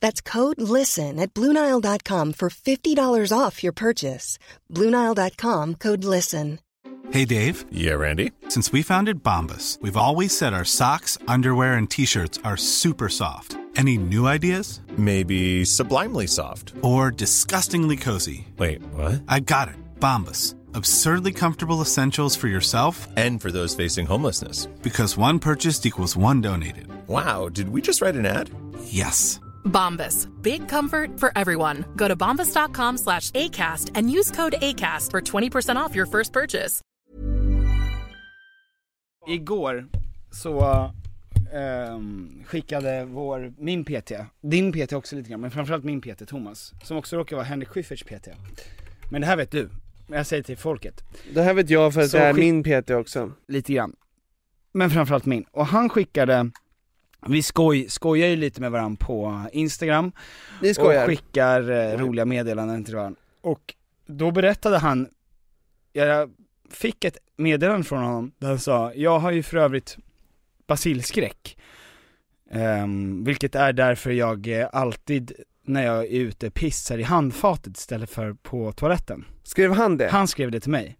[0.00, 4.38] That's code LISTEN at Bluenile.com for $50 off your purchase.
[4.72, 6.58] Bluenile.com code LISTEN.
[7.12, 7.64] Hey Dave.
[7.72, 8.30] Yeah, Randy.
[8.48, 13.08] Since we founded Bombus, we've always said our socks, underwear, and t shirts are super
[13.08, 13.56] soft.
[13.76, 14.80] Any new ideas?
[14.96, 16.72] Maybe sublimely soft.
[16.82, 18.46] Or disgustingly cozy?
[18.58, 19.22] Wait, what?
[19.28, 19.76] I got it.
[20.00, 20.54] Bombus.
[20.74, 24.66] Absurdly comfortable essentials for yourself And for those facing homelessness.
[24.82, 26.86] because one purchased equals one donated.
[27.08, 28.50] Wow, did we just write an ad?
[28.84, 29.40] Yes.
[29.64, 30.28] Bombas.
[30.42, 31.84] Big comfort for everyone.
[31.96, 36.80] Go to bombas.com slash ACAST and use code ACAST for 20% off your first purchase.
[39.28, 39.88] Igår
[40.30, 40.90] så
[41.52, 46.72] ehm, skickade vår, min PT, din PT också lite grann, men framförallt min PT Thomas,
[46.82, 48.28] som också råkar vara Henrik Schyfferts PT.
[49.10, 49.68] Men det här vet du,
[50.06, 52.90] jag säger till folket, Det här vet jag för att Så det är min PT
[52.90, 53.32] också.
[53.48, 53.96] lite grann.
[54.72, 55.44] Men framförallt min.
[55.50, 56.50] Och han skickade,
[57.26, 60.12] vi skoj, skojar ju lite med varandra på Instagram,
[60.62, 61.02] Ni skojar?
[61.02, 63.20] och skickar eh, roliga meddelanden till varandra.
[63.40, 63.74] Och
[64.06, 65.08] då berättade han,
[65.92, 66.30] jag
[66.70, 69.96] fick ett meddelande från honom där han sa, jag har ju för övrigt
[70.66, 71.58] basilskräck.
[72.50, 75.32] Ehm, vilket är därför jag eh, alltid
[75.64, 79.24] när jag är ute pissar i handfatet istället för på toaletten.
[79.42, 80.08] Skrev han det?
[80.08, 80.96] Han skrev det till mig.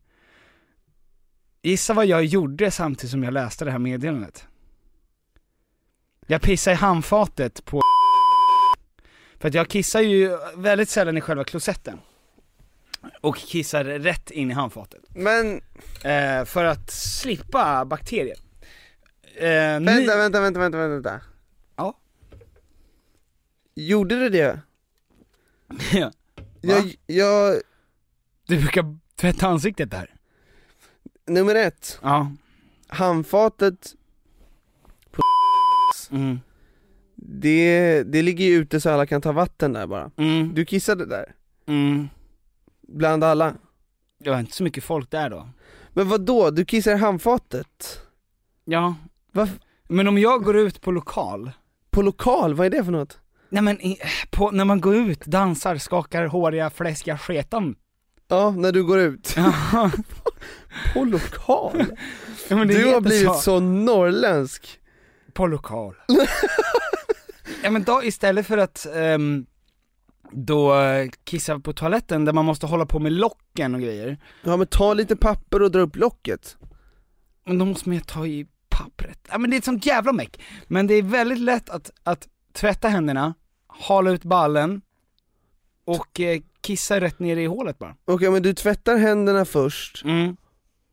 [1.62, 4.46] Gissa vad jag gjorde samtidigt som jag läste det här meddelandet?
[6.30, 7.80] Jag pissade i handfatet på
[9.38, 12.00] För att jag kissar ju väldigt sällan i själva klosetten.
[13.20, 15.00] Och kissar rätt in i handfatet.
[15.08, 15.60] Men,
[16.04, 18.36] Eh, för att slippa bakterier.
[19.36, 21.20] Eh, vänta, ni- vänta, vänta, vänta, vänta.
[21.76, 21.98] Ja.
[23.74, 24.60] Gjorde du det?
[25.92, 26.12] Ja.
[26.60, 27.60] Jag, jag,
[28.46, 30.14] Du brukar tvätta ansiktet där.
[31.26, 32.32] nummer ett, Ja.
[32.88, 33.94] handfatet,
[36.10, 36.40] Mm.
[37.16, 40.10] det, det ligger ju ute så alla kan ta vatten där bara.
[40.16, 40.54] Mm.
[40.54, 41.34] Du kissade där?
[41.66, 42.08] Mm.
[42.88, 43.54] Bland alla?
[44.24, 45.48] Det var inte så mycket folk där då.
[45.92, 46.50] Men vad då?
[46.50, 48.00] du kissar i handfatet?
[48.64, 48.94] Ja.
[49.32, 49.58] Varför?
[49.88, 51.50] Men om jag går ut på lokal,
[51.90, 53.18] På lokal, vad är det för något?
[53.52, 53.98] nej men i,
[54.30, 57.74] på, när man går ut, dansar, skakar håriga, fläskiga sketan.
[58.28, 59.34] Ja, när du går ut.
[59.36, 59.90] Ja,
[60.94, 61.84] På lokal?
[62.48, 63.60] men det Du har blivit så, så.
[63.60, 64.79] norrländsk.
[65.34, 65.94] På lokal.
[67.62, 69.46] ja men då istället för att ehm,
[70.32, 70.74] då
[71.24, 74.94] kissa på toaletten där man måste hålla på med locken och grejer, Ja men ta
[74.94, 76.56] lite papper och dra upp locket.
[77.46, 79.28] men då måste man ju ta i pappret.
[79.30, 80.40] Ja men det är ett sånt jävla meck.
[80.66, 83.34] Men det är väldigt lätt att, att tvätta händerna,
[83.66, 84.80] hala ut ballen
[85.84, 87.96] och eh, kissa rätt ner i hålet bara.
[88.04, 90.36] Okej men du tvättar händerna först, Mm.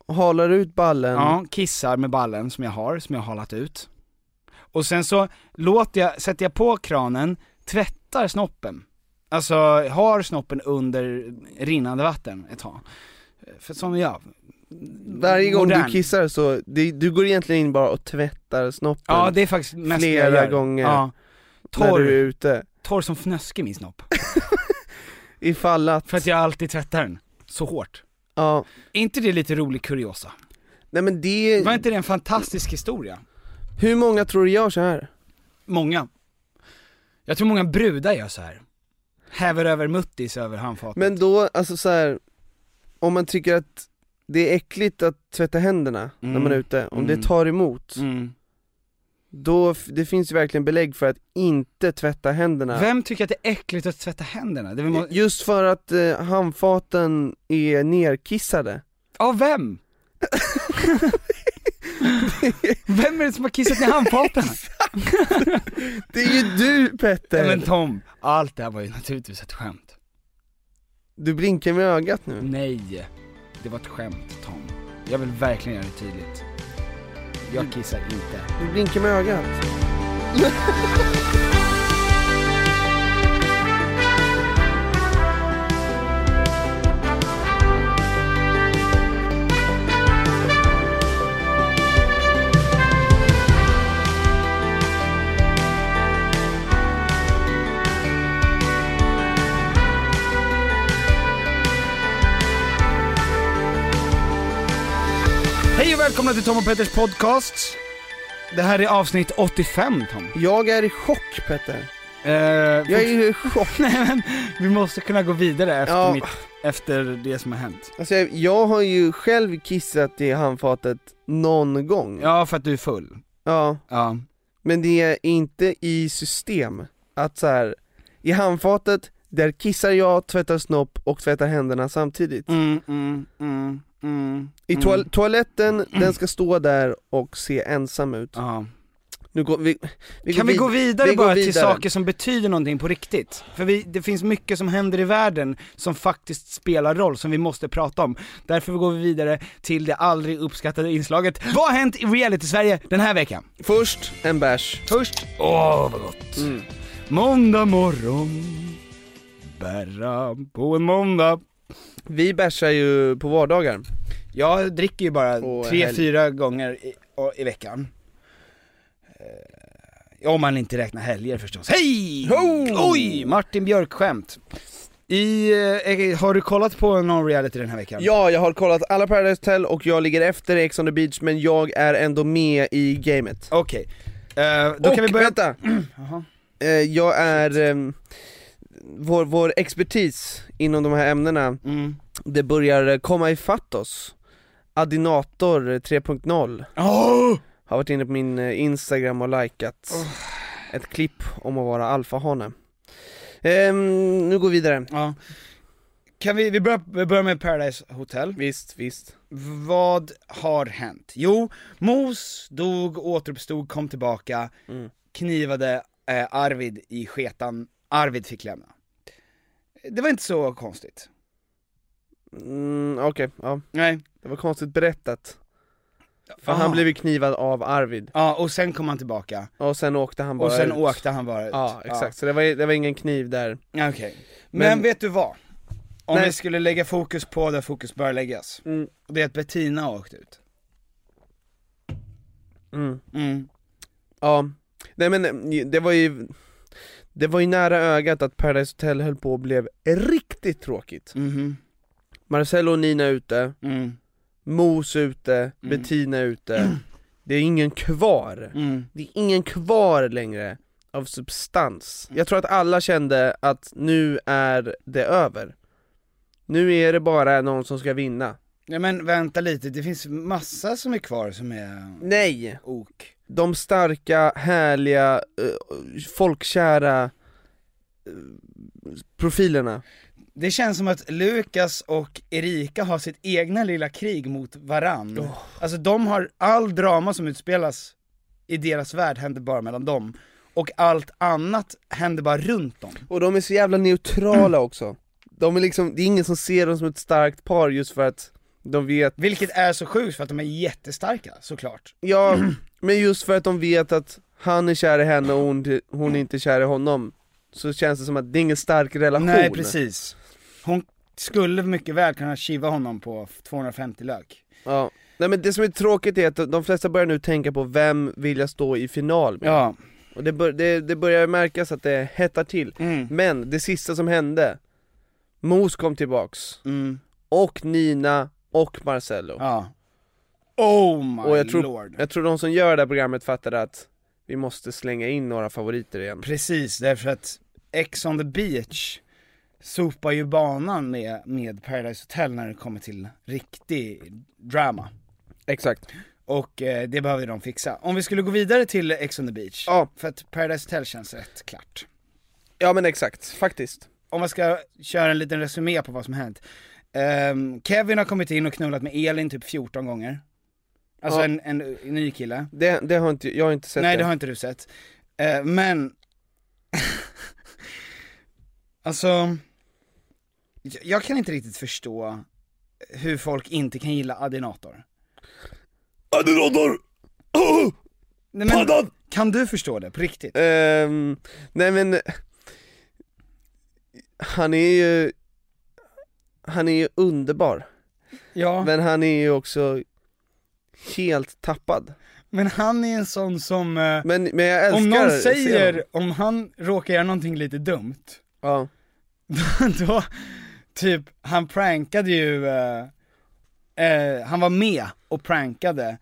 [0.08, 3.88] halar ut ballen, Ja, kissar med ballen som jag har, som jag har halat ut.
[4.72, 8.84] Och sen så låter jag, sätter jag på kranen, tvättar snoppen.
[9.28, 9.54] Alltså
[9.88, 12.80] har snoppen under rinnande vatten ett tag.
[13.58, 14.22] För som jag.
[15.06, 15.84] varje gång Modern.
[15.86, 19.46] du kissar så, det, du går egentligen in bara och tvättar snoppen Ja det är
[19.46, 20.50] faktiskt mest det jag flera gör.
[20.50, 21.10] gånger Ja.
[21.76, 22.62] när Torr, du är ute.
[22.82, 24.02] torr som fnöske min snopp.
[25.40, 27.18] Ifall att, För att jag alltid tvättar den.
[27.46, 28.02] Så hårt.
[28.34, 30.32] ja, Är inte det lite rolig kuriosa?
[30.90, 33.18] nej men det, Var inte det en fantastisk historia?
[33.78, 35.08] Hur många tror du gör så här?
[35.64, 36.08] Många.
[37.24, 38.62] Jag tror många brudar gör så här.
[39.30, 40.96] Häver över muttis över handfatet.
[40.96, 42.18] Men då, alltså så här,
[42.98, 43.84] om man tycker att
[44.28, 46.42] det är äckligt att tvätta händerna när Mm.
[46.42, 47.06] man är ute, om Mm.
[47.20, 48.34] det tar emot, Mm.
[49.30, 53.36] då, det finns ju verkligen belägg för att inte tvätta händerna Vem tycker att det
[53.48, 54.82] är äckligt att tvätta händerna?
[54.82, 55.06] Må...
[55.10, 58.82] Just för att eh, handfaten är nerkissade
[59.16, 59.78] Av vem?
[62.86, 64.44] vem är det som har kissat i handfaten?
[66.12, 67.38] Det är ju du Petter!
[67.38, 69.96] Nej men Tom, allt det här var ju naturligtvis ett skämt.
[71.16, 73.06] Du blinkar med ögat nu Nej,
[73.62, 74.62] det var ett skämt Tom.
[75.10, 76.44] Jag vill verkligen göra det tydligt.
[77.54, 78.54] Jag kissar inte.
[78.60, 79.44] Du blinkar med ögat
[106.18, 107.54] välkomna till Tom och Petters podcast.
[108.56, 110.28] Det här är avsnitt 85 Tom.
[110.42, 111.90] Jag är i chock Petter
[112.24, 114.22] Eh, Jag är i chock Nej men,
[114.60, 116.12] vi måste kunna gå vidare efter, Ja.
[116.14, 116.24] mitt,
[116.64, 117.92] efter det som har hänt.
[117.98, 122.72] Alltså jag, jag har ju själv kissat i handfatet någon gång Ja, för att du
[122.72, 123.18] är full.
[123.44, 123.76] ja.
[123.88, 124.16] Ja.
[124.62, 126.86] Men det är inte i system
[127.16, 127.74] att så här,
[128.22, 134.50] i handfatet, där kissar jag, tvättar snopp och tvättar händerna samtidigt Mm, mm, mm, mm,
[134.66, 134.84] I mm.
[134.84, 138.64] toal- toaletten, den ska stå där och se ensam ut Ja.
[139.32, 139.78] Nu går vi,
[140.24, 141.62] vi Kan går vi gå vid- vidare vi bara till vidare.
[141.64, 143.44] saker som betyder någonting på riktigt?
[143.54, 147.38] För vi, det finns mycket som händer i världen som faktiskt spelar roll, som vi
[147.38, 148.16] måste prata om.
[148.46, 153.00] Därför går vi vidare till det aldrig uppskattade inslaget Vad har hänt i reality-Sverige den
[153.00, 153.44] här veckan?
[153.62, 156.36] Först en bärs Först, åh vad gott!
[156.38, 156.62] Mm.
[157.08, 158.28] Måndag morgon,
[159.60, 161.40] bära på en måndag
[162.06, 163.80] Vi bärsar ju på vardagar
[164.34, 165.96] Jag dricker ju bara Och tre, helg.
[165.96, 166.94] fyra gånger i,
[167.36, 167.88] i veckan
[169.20, 171.68] eh, Om man inte räknar helger förstås.
[171.68, 172.26] Hej!
[172.28, 172.66] Ho!
[172.92, 173.24] Oj!
[173.24, 174.38] Martin Björk-skämt
[175.06, 178.00] I, eh, har du kollat på någon reality den här veckan?
[178.02, 181.20] Ja, jag har kollat alla Paradise Hotel och jag ligger efter Ex on the beach
[181.20, 183.86] men jag är ändå med i gamet Okej,
[184.36, 185.24] Eh, då och kan vi börja...
[185.24, 185.54] vänta!
[186.60, 187.94] Eh, jag är, ehm,
[188.84, 191.96] vår, vår expertis inom de här ämnena, Mm.
[192.24, 194.14] det börjar komma ifatt oss
[194.74, 197.38] Adinator 3.0 Åh!
[197.64, 199.92] har varit inne på min eh, instagram och likat
[200.72, 202.52] ett klipp om att vara alfahane
[203.42, 205.14] Ehm, Nu går vi vidare, Ja.
[206.18, 209.16] Kan vi, vi börjar, vi börjar med Paradise Hotel visst, visst
[209.66, 211.12] Vad har hänt?
[211.16, 214.90] Jo, Mos dog, återuppstod, kom tillbaka, Mm.
[215.12, 218.66] knivade eh, Arvid i sketan, Arvid fick lämna.
[219.90, 221.08] Det var inte så konstigt.
[222.32, 223.98] mm, Okej, ja, Nej.
[224.22, 225.38] det var konstigt berättat
[226.42, 226.54] För Ah.
[226.54, 230.22] han blev ju knivad av Arvid, Ja, och sen kom han tillbaka, och sen åkte
[230.22, 230.76] han bara och sen ut.
[230.78, 231.52] åkte han bara ut.
[231.52, 233.88] Ja, exakt, så det var, det var ingen kniv där Ja.
[233.88, 234.16] Okej.
[234.50, 235.36] Men, Men- vet du vad?
[236.04, 236.24] Om Nej.
[236.26, 238.88] vi skulle lägga fokus på där fokus bör läggas, mm.
[239.08, 240.40] och det är att Bettina har åkt ut.
[242.72, 243.00] Mm.
[243.14, 243.48] Mm.
[244.20, 244.50] Ja,
[244.94, 246.28] nej men eh, det var ju
[247.18, 251.12] Det var ju nära ögat att Paradise Hotel höll på att blev riktigt tråkigt.
[251.14, 251.56] Mhm.
[252.26, 253.92] Marcello och Nina ute, Mm.
[254.44, 256.76] Mos ute, Bettina ute.
[257.24, 258.84] Det är ingen kvar, Mm.
[258.92, 260.58] det är ingen kvar längre
[260.90, 262.08] av substans.
[262.14, 265.54] Jag tror att alla kände att nu är det över.
[266.46, 268.36] Nu är det bara någon som ska vinna.
[268.66, 272.58] Ja men vänta lite, det finns massa som är kvar som är Nej!
[272.62, 273.14] ok.
[273.26, 277.10] De starka, härliga, eh, folkkära
[279.16, 279.82] profilerna
[280.34, 285.28] Det känns som att Lukas och Erika har sitt egna lilla krig mot varann.
[285.60, 287.94] Alltså de har, all drama som utspelas
[288.46, 290.12] i deras värld händer bara mellan dem.
[290.54, 292.92] Och allt annat händer bara runt dem.
[293.08, 294.96] Och de är så jävla neutrala också
[295.30, 298.06] De är liksom, det är ingen som ser dem som ett starkt par just för
[298.06, 301.94] att de vet Vilket är så sjukt för att de är jättestarka, såklart.
[302.00, 302.38] Ja,
[302.80, 306.16] men just för att de vet att han är kär i henne och hon, hon
[306.16, 307.12] är inte kär i honom
[307.52, 310.16] Så känns det som att det är ingen stark relation Nej precis.
[310.64, 310.82] Hon
[311.16, 314.44] skulle mycket väl kunna kiva honom på 250 lök.
[314.64, 317.64] Ja, nej men det som är tråkigt är att de flesta börjar nu tänka på
[317.64, 319.48] vem vill jag stå i final med?
[319.48, 319.74] Ja.
[320.14, 323.06] Och det, bör, det, det börjar märkas att det hettar till Mm.
[323.10, 324.58] Men det sista som hände
[325.40, 327.00] Mos kom tillbaks, Mm.
[327.28, 329.72] och Nina och Marcello Ja.
[330.56, 331.94] Oh my Och jag tror, lord.
[331.98, 333.86] jag tror de som gör det här programmet fattade att
[334.28, 337.40] vi måste slänga in några favoriter igen Precis, därför att
[337.72, 339.00] Ex on the beach
[339.60, 344.88] sopar ju banan med, med Paradise Hotel när det kommer till riktig drama.
[345.46, 345.86] Exakt
[346.24, 347.78] Och eh, det behöver de fixa.
[347.82, 349.88] Om vi skulle gå vidare till Ex on the beach, Ja.
[349.96, 351.86] för att Paradise Hotel känns rätt klart.
[352.58, 353.88] Ja men exakt, faktiskt.
[354.10, 356.42] Om man ska köra en liten resumé på vad som hänt.
[356.92, 360.20] Ehm, Kevin har kommit in och knullat med Elin typ 14 gånger.
[361.02, 361.24] Alltså Ja.
[361.24, 362.46] en, en, en ny kille.
[362.52, 364.02] Det, det har inte, jag har inte sett Nej det.
[364.02, 364.68] det har inte du sett.
[365.16, 365.94] Eh, men,
[368.82, 369.36] alltså,
[370.62, 372.24] jag, jag kan inte riktigt förstå
[372.88, 374.84] hur folk inte kan gilla Adinator.
[376.10, 376.78] Adinator!
[378.32, 380.36] Nej, men, kan du förstå det på riktigt?
[380.36, 381.16] Ehm,
[381.52, 382.00] nej men
[384.16, 385.12] Han är ju
[386.42, 387.66] Han är ju underbar,
[388.32, 389.82] Ja, men han är ju också
[390.96, 391.94] helt tappad
[392.52, 396.52] han är en sån som, eh, Men, men jag älskar om någon säger, om han
[396.56, 398.04] råkar göra någonting lite dumt,
[398.40, 398.68] Ja,
[399.86, 400.02] då,
[400.74, 402.84] typ, han prankade ju, eh,
[403.76, 405.98] eh, han var med och prankade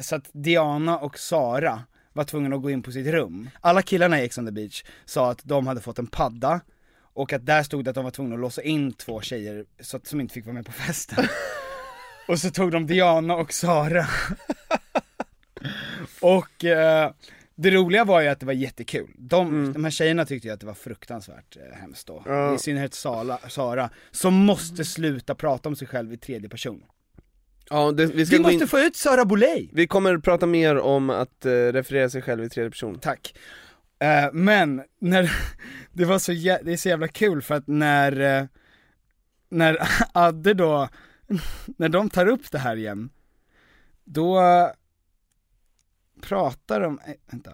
[0.00, 1.82] så att Diana och Sara
[2.12, 3.50] var tvungna att gå in på sitt rum.
[3.60, 6.60] Alla killarna i Ex on the beach sa att de hade fått en padda
[7.14, 9.96] och att där stod det att de var tvungna att låsa in två tjejer så
[9.96, 11.24] att, som inte fick vara med på festen.
[12.28, 14.06] och så tog de Diana och Sara.
[16.20, 17.10] och eh,
[17.54, 19.10] det roliga var ju att det var jättekul.
[19.18, 22.22] De, de här tjejerna tyckte ju att det var fruktansvärt eh, hemskt då.
[22.26, 22.54] Ja.
[22.54, 26.82] I synnerhet Sala, Sara, som måste sluta prata om sig själv i tredje person.
[27.70, 29.68] ja det, vi ska Vi gå in, måste få ut Sara Boulay!
[29.72, 33.34] vi kommer prata mer om att eh, referera sig själv i tredje person Tack.
[33.98, 35.32] Eh, men, när,
[35.92, 38.44] det var så jä- det är så jävla kul för att när, eh,
[39.50, 39.78] när
[40.12, 40.88] Adde då,
[41.66, 43.10] när de tar upp det här igen,
[44.04, 44.40] då
[46.20, 47.50] pratar de, eh, vänta,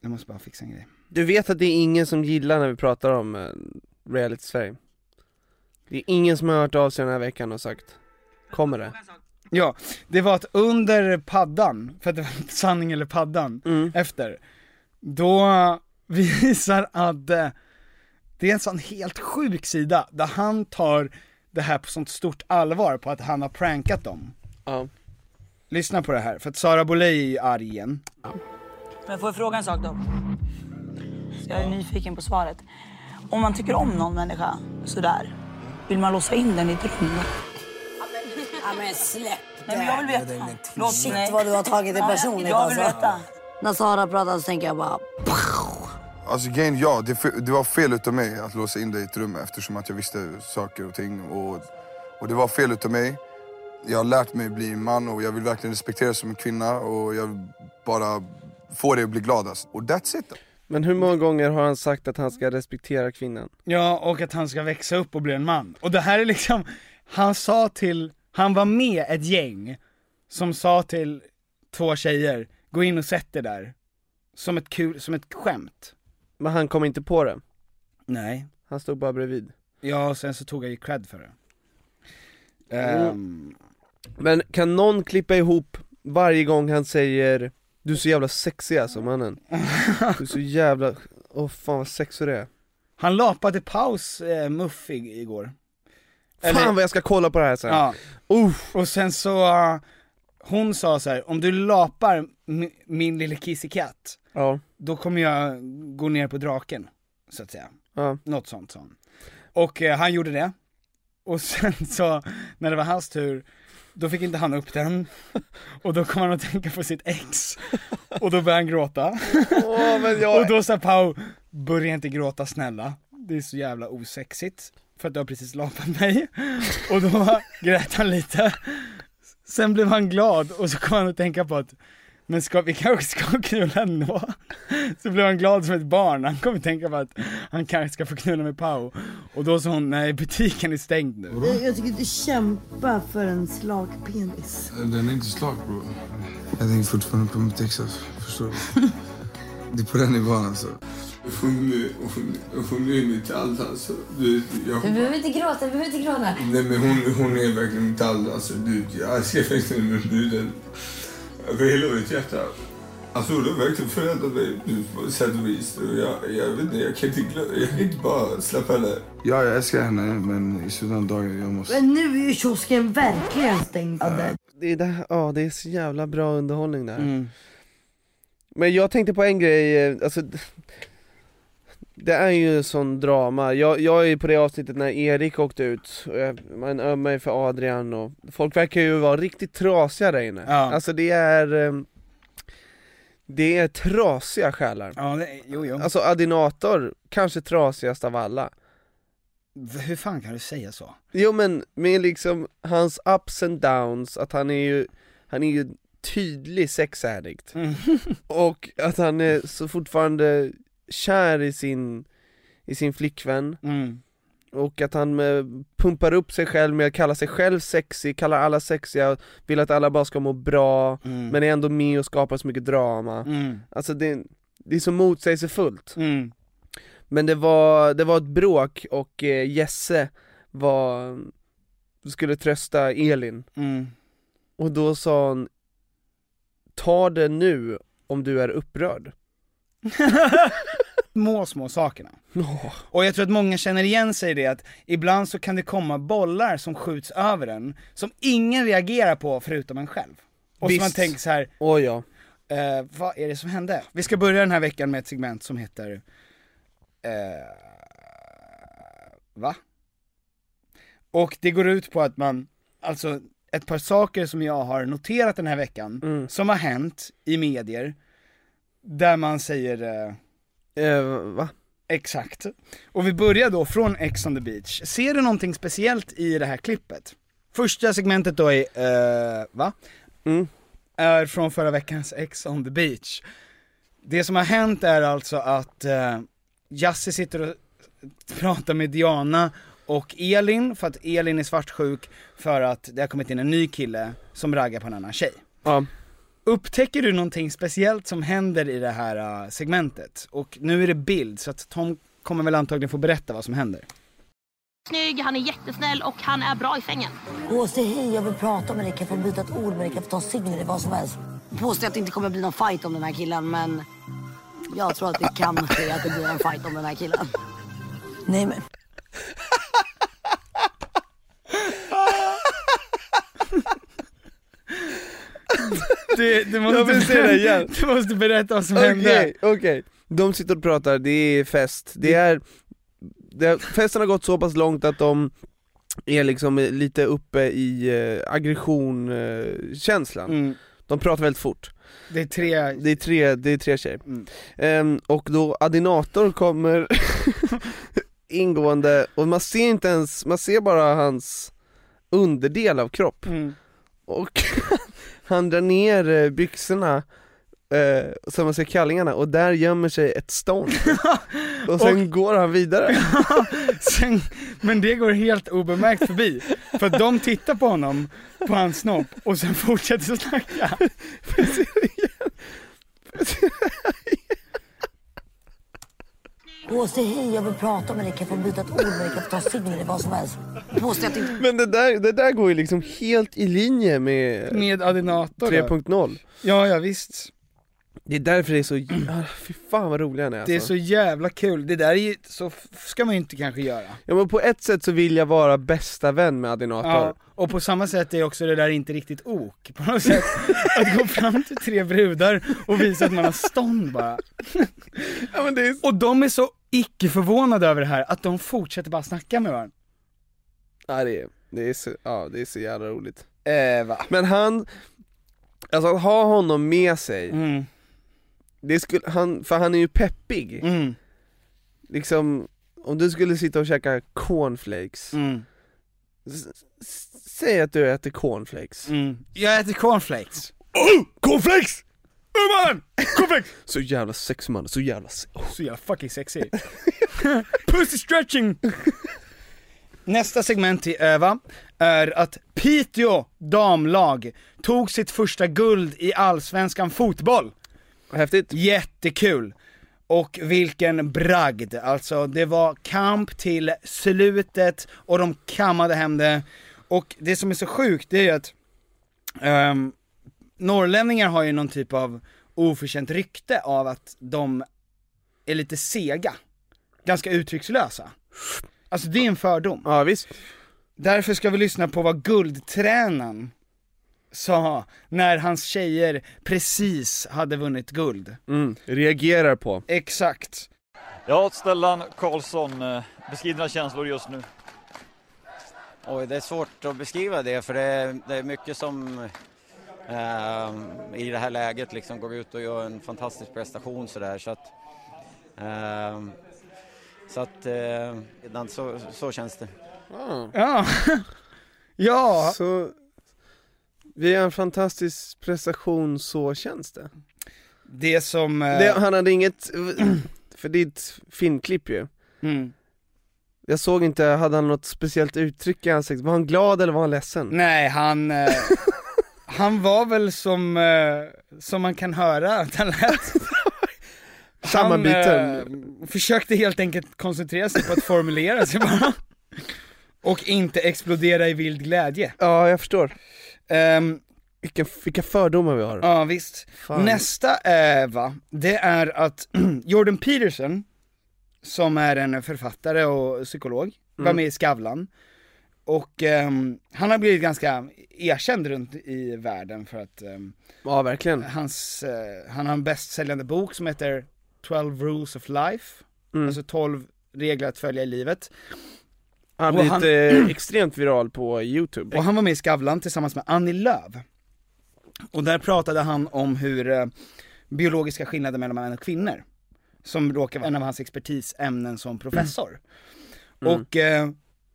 [0.00, 0.86] jag måste bara fixa en grej.
[1.08, 3.48] Du vet att det är ingen som gillar när vi pratar om eh,
[4.12, 4.74] reality Sverige
[5.88, 7.98] Det är ingen som har hört av sig den här veckan och sagt
[8.50, 8.92] Kommer det?
[9.50, 9.76] Ja,
[10.08, 13.92] det var att under paddan, för att det var sanning eller paddan, Mm.
[13.94, 14.38] efter,
[15.00, 15.48] då
[16.06, 17.52] visar Adde,
[18.38, 21.10] det är en sån helt sjuk sida, där han tar
[21.54, 24.34] det här på sånt stort allvar på att han har prankat dem.
[24.64, 24.86] Ja.
[25.68, 28.00] Lyssna på det här, för att Sara Boulay är ju arg igen.
[29.06, 29.98] Men får jag fråga en sak då?
[31.44, 32.56] Så jag är nyfiken på svaret.
[33.30, 35.34] Om man tycker om någon människa sådär,
[35.88, 37.10] vill man låsa in den i ett rum?
[38.62, 40.46] Ja men släpp Nej men jag vill veta.
[40.74, 42.96] Låt Shit vad du har tagit det Ja, personligt Jag vill alltså.
[42.96, 43.14] veta.
[43.62, 44.98] När Sara pratar så tänker jag bara
[46.26, 49.16] Alltså grejen, ja, det, det var fel utav mig att låsa in dig i ett
[49.16, 51.20] rum eftersom att jag visste saker och ting.
[51.20, 51.62] Och,
[52.20, 53.16] och det var fel utav mig.
[53.86, 56.78] Jag har lärt mig bli en man och jag vill verkligen respekteras som en kvinna
[56.78, 57.46] och jag vill
[57.84, 58.24] bara
[58.76, 59.68] få dig att bli glad alltså.
[59.72, 60.32] Och that's it.
[60.66, 63.48] Men hur många gånger har han sagt att han ska respektera kvinnan?
[63.64, 65.74] Ja, och att han ska växa upp och bli en man.
[65.80, 66.64] Och det här är liksom,
[67.04, 69.76] han sa till, han var med ett gäng
[70.28, 71.22] som sa till
[71.76, 73.74] två tjejer, gå in och sätt er där.
[74.36, 75.94] Som ett kul, som ett skämt.
[76.44, 77.40] Men han kom inte på det,
[78.06, 78.46] Nej.
[78.68, 81.30] han stod bara bredvid Ja, och sen så tog jag ju cred för det.
[82.76, 83.08] Mm.
[83.08, 83.54] Ehm,
[84.18, 89.00] Men kan någon klippa ihop varje gång han säger Du är så jävla sexig alltså
[89.00, 89.40] mannen
[90.18, 90.94] Du är så jävla,
[91.30, 92.46] åh fan vad sexig du är
[92.96, 95.52] han lapade paus eh, Muff i- igår.
[96.42, 97.94] Fan vad jag ska kolla på det här sen Ja,
[98.28, 98.74] Uff.
[98.74, 99.80] och sen så, uh,
[100.40, 105.58] hon sa så här: om du lapar mi- min lille kissekatt, Ja, då kommer jag
[105.96, 106.88] gå ner på draken,
[107.30, 107.68] så att säga.
[107.94, 108.96] ja, Något sånt han.
[109.52, 110.52] Och eh, han gjorde det.
[111.24, 112.22] Och sen så,
[112.58, 113.44] när det var hans tur,
[113.94, 115.06] då fick inte han upp den.
[115.82, 117.58] Och då kom han att tänka på sitt ex.
[118.20, 119.10] Och då började han gråta.
[120.02, 121.14] Men jag, Och då sa Pau,
[121.50, 122.92] börja inte gråta snälla.
[123.10, 124.72] Det är så jävla osexigt.
[124.98, 126.26] För att du har precis lapat mig.
[126.90, 128.54] Och då grät han lite.
[129.48, 131.74] Sen blev han glad och så kom han att tänka på att
[132.26, 134.22] men ska, vi kanske ska knulla ändå.
[135.02, 137.10] Så blev han glad som ett barn, han kom att tänka på att
[137.50, 138.90] han kanske ska få knulla med Pau.
[139.34, 141.58] Och då sa hon, nej butiken är stängd nu.
[141.62, 144.72] Jag tycker du kämpar för en slak penis.
[144.76, 145.82] Den är inte slak bro.
[146.50, 148.00] Jag tänker fortfarande på mitt ex alltså.
[148.18, 148.88] Förstår du?
[149.72, 150.66] Det är på den nivån alltså.
[151.40, 151.72] Hon
[152.92, 153.92] är mitt allt alltså.
[154.18, 156.34] Du, jag, Du behöver inte gråta, du behöver inte gråta.
[156.52, 158.54] Nej men hon, hon är verkligen mitt allt alltså.
[158.54, 160.52] Du, jag älskar verkligen den bruden.
[161.58, 162.42] Hela mitt hjärta.
[163.12, 164.58] Alltså hon har verkligen förändrat mig
[164.94, 165.78] på sätt och vis.
[165.98, 168.88] Jag, jag vet inte, jag kan inte, glö- jag kan inte bara släppa henne.
[169.24, 171.74] Ja, jag älskar henne men i slutna dagar jag måste...
[171.74, 174.02] Men nu är ju kiosken verkligen stängd.
[174.02, 174.36] Adde.
[174.60, 177.28] det är, det, här- ja, det är så jävla bra underhållning där Mm.
[178.56, 180.22] Men jag tänkte på en grej, eh, alltså
[181.96, 185.64] Det är ju sån drama, jag, jag är ju på det avsnittet när Erik åkte
[185.64, 190.12] ut, och jag, man ömmar ju för Adrian och folk verkar ju vara riktigt trasiga
[190.12, 190.54] där inne Ja.
[190.54, 191.86] Alltså det är ehm,
[193.26, 195.78] Det är trasiga själar Ja, det, jo jo.
[195.82, 198.50] Alltså Adinator, kanske trasigast av alla
[199.86, 200.94] Hur fan kan du säga så?
[201.12, 204.86] Jo men med liksom hans ups and downs, att han är ju,
[205.26, 205.66] han är ju
[206.14, 207.74] tydlig sex addict Mm.
[208.26, 210.52] Och att han är så fortfarande
[210.88, 212.04] kär i sin,
[212.64, 214.00] i sin flickvän Mm.
[214.52, 215.44] Och att han eh,
[215.76, 219.70] pumpar upp sig själv med att kalla sig själv sexig, kallar alla sexiga, vill att
[219.70, 221.28] alla bara ska må bra Mm.
[221.28, 223.58] Men är ändå med och skapar så mycket drama Mm.
[223.70, 224.22] Alltså det,
[224.58, 226.32] det är så motsägelsefullt Mm.
[227.08, 230.08] Men det var, det var ett bråk och eh, Jesse
[230.50, 231.18] var,
[232.06, 233.86] skulle trösta Elin Mm.
[234.56, 235.48] Och då sa hon
[236.74, 239.12] Ta det nu om du är upprörd
[241.14, 242.10] små, små sakerna.
[242.90, 245.62] Och jag tror att många känner igen sig i det att ibland så kan det
[245.62, 250.14] komma bollar som skjuts över en, som ingen reagerar på förutom en själv.
[250.58, 250.80] Och så Visst.
[250.80, 252.02] man tänker så här, Oj ja
[252.48, 253.82] eh, vad är det som hände?
[253.92, 256.00] Vi ska börja den här veckan med ett segment som heter,
[257.02, 257.10] eh,
[259.34, 259.56] va?
[261.10, 262.46] Och det går ut på att man,
[262.80, 263.20] alltså
[263.52, 266.28] ett par saker som jag har noterat den här veckan, Mm.
[266.28, 267.94] som har hänt i medier,
[268.82, 270.14] där man säger eh,
[270.74, 271.02] eh,
[271.34, 271.48] Va?
[271.88, 272.46] Exakt.
[272.92, 274.82] Och vi börjar då från Ex on the beach.
[274.84, 277.14] Ser du någonting speciellt i det här klippet?
[277.52, 279.72] Första segmentet då är, eh, va?
[280.24, 280.48] Mm.
[280.96, 283.22] Är från förra veckans Ex on the beach.
[284.02, 286.20] Det som har hänt är alltså att eh,
[286.68, 287.54] Jasse sitter och
[288.38, 289.50] pratar med Diana
[289.86, 293.68] och Elin, för att Elin är svartsjuk för att det har kommit in en ny
[293.68, 295.32] kille som raggar på en annan tjej.
[295.62, 295.84] Ja.
[296.46, 300.28] Upptäcker du någonting speciellt som händer i det här uh, segmentet?
[300.30, 303.54] Och nu är det bild, så att Tom kommer väl antagligen få berätta vad som
[303.54, 303.84] händer.
[304.88, 307.10] Snygg, han är jättesnäll och han är bra i sängen.
[307.50, 308.92] Åh, säg hej, jag vill prata med dig.
[308.92, 309.90] Kan få byta ett ord med dig?
[309.90, 310.64] Kan få ta sign med dig?
[310.64, 311.18] Vad som helst.
[311.60, 313.82] Påstår att det inte kommer bli någon fight om den här killen, men
[314.76, 317.26] jag tror att det kan ske att det blir en fight om den här killen.
[318.26, 318.62] Nej, men.
[326.16, 327.68] Du, du måste, Jag vill se det igen.
[327.80, 329.32] Du måste berätta vad som Okej, hände.
[329.42, 329.82] okej.
[330.08, 332.40] De sitter och pratar, det är fest, det är,
[333.32, 335.30] det, festen har gått så pass långt att de
[336.06, 340.54] är liksom lite uppe i eh, aggression-känslan Mm.
[340.86, 341.70] De pratar väldigt fort
[342.12, 344.26] Det är tre, Det är tre, det är tre tjejer Mm.
[344.56, 346.86] Ehm, Och då Adinator kommer
[348.28, 351.52] ingående, och man ser inte ens, man ser bara hans
[352.10, 353.54] underdel av kropp mm.
[354.04, 354.42] och
[355.24, 356.96] han drar ner eh, byxorna
[357.74, 360.72] eh, så man ser kallingarna och där gömmer sig ett stånd
[361.68, 362.96] och sen går han vidare
[363.80, 364.20] Sen,
[364.60, 366.40] men det går helt obemärkt förbi.
[366.80, 368.08] För att de tittar på honom,
[368.46, 370.78] på hans snopp, och sen fortsätter snacka.
[376.88, 378.12] Säg hej, jag vill prata med dig.
[378.12, 379.08] Kan jag få byta ett ord med dig?
[379.08, 379.84] Kan jag få ta sign med dig?
[379.86, 380.38] Vad som helst.
[381.04, 381.32] Att inte...
[381.40, 385.76] Men det där, det där går ju liksom helt i linje med Med Adinator då.
[385.76, 387.28] 3.0 Ja, ja visst.
[388.06, 388.74] Det är därför det är så,
[389.10, 390.50] ah, fy fan vad roliga han är alltså.
[390.50, 391.66] Det är så jävla kul.
[391.66, 393.86] Det där är ju, så ska man ju inte kanske göra.
[394.04, 397.50] Ja men på ett sätt så vill jag vara bästa vän med Adinator Ja, och
[397.50, 400.24] på samma sätt är också det där inte riktigt ok, på något sätt.
[400.80, 404.18] Att gå fram till tre brudar och visa att man har stånd bara.
[405.34, 405.76] Ja, men det är...
[405.82, 409.52] Och de är så icke förvånade över det här, att de fortsätter bara snacka med
[409.52, 409.76] varandra.
[410.86, 414.06] Ja det är, det är så, ja det är så jävla roligt Eh, va?
[414.08, 414.66] Men han,
[415.72, 417.64] alltså att ha honom med sig, Mm,
[418.68, 420.94] det skulle, han, för han är ju peppig mm,
[421.88, 422.48] Liksom,
[422.84, 425.44] om du skulle sitta och käka cornflakes, mm,
[426.26, 426.46] s-
[426.80, 429.16] s- säg att du äter cornflakes mm.
[429.32, 430.52] Jag äter cornflakes.
[430.72, 431.04] Oh!
[431.20, 431.84] Cornflakes!
[432.34, 432.82] Oh man!
[433.16, 433.50] Cornflakes!
[433.64, 435.50] Så jävla sexig man, så jävla se- oh.
[435.52, 436.42] Så jävla fucking sexy.
[437.66, 438.56] Pussy stretching!
[440.04, 441.38] Nästa segment i Öva
[441.78, 444.30] är att Piteå damlag
[444.62, 447.52] tog sitt första guld i allsvenskan fotboll.
[448.14, 449.54] Häftigt Jättekul!
[450.06, 456.42] Och vilken bragd, alltså det var kamp till slutet och de kammade hem det.
[456.88, 458.54] Och det som är så sjukt det är ju att
[459.72, 459.92] um,
[460.58, 462.20] norrlänningar har ju någon typ av
[462.54, 464.64] oförtjänt rykte av att de
[465.46, 466.34] är lite sega,
[467.04, 468.10] ganska uttryckslösa.
[468.88, 469.82] Alltså det är en fördom.
[469.84, 470.28] Ja visst
[470.96, 473.50] Därför ska vi lyssna på vad guldtränaren
[474.34, 478.36] sa när hans tjejer precis hade vunnit guld.
[478.48, 478.76] mm.
[478.84, 480.70] Reagerar på Exakt.
[481.26, 484.42] Ja, Stellan Karlsson, eh, beskriv dina känslor just nu.
[486.06, 489.18] Oj, det är svårt att beskriva det för det är, det är mycket som
[490.08, 494.50] eh, i det här läget liksom går ut och gör en fantastisk prestation sådär så
[494.50, 494.72] att
[495.56, 496.22] eh,
[497.28, 499.68] så att eh, så, så känns det.
[500.52, 500.86] Ja.
[501.96, 502.52] ja.
[502.54, 502.90] Så
[504.14, 507.10] vi gör en fantastisk prestation, så känns det.
[507.92, 508.62] Det som...
[508.62, 509.70] eh, Det, han hade inget,
[510.56, 512.06] för det är ett filmklipp ju.
[512.42, 512.72] Mm.
[513.66, 516.24] Jag såg inte, hade han något speciellt uttryck i ansiktet?
[516.24, 517.48] Var han glad eller var han ledsen?
[517.52, 518.48] Nej, han, eh,
[519.46, 523.32] han var väl som, eh, som man kan höra att han lät.
[524.64, 525.56] Sammanbiten.
[525.56, 529.12] Eh, försökte helt enkelt koncentrera sig på att formulera sig bara.
[530.22, 532.32] Och inte explodera i vild glädje.
[532.38, 533.14] Ja, jag förstår.
[533.68, 534.20] Um,
[534.60, 535.98] vilka, vilka fördomar vi har.
[536.02, 536.66] Ja, visst.
[536.70, 537.04] Fan.
[537.04, 539.48] Nästa är, va, det är att
[539.84, 540.84] Jordan Peterson,
[541.62, 544.36] som är en författare och psykolog, var Mm.
[544.36, 545.06] med i Skavlan.
[545.84, 550.52] Och ehm, han har blivit ganska erkänd runt i världen för att ehm,
[550.84, 551.42] Ja, verkligen.
[551.42, 554.24] hans, eh, han har en bästsäljande bok som heter
[554.60, 556.46] 12 rules of life, Mm.
[556.46, 558.50] alltså 12 regler att följa i livet.
[559.56, 562.16] Han har blivit han- eh, extremt viral på youtube.
[562.16, 564.12] Och han var med i Skavlan tillsammans med Annie Lööf.
[565.30, 567.06] Och där pratade han om hur eh,
[567.68, 569.44] biologiska skillnader mellan män och kvinnor,
[570.02, 572.80] som råkar vara en av hans expertisämnen som professor.
[573.62, 573.74] Mm.
[573.74, 574.28] Och eh,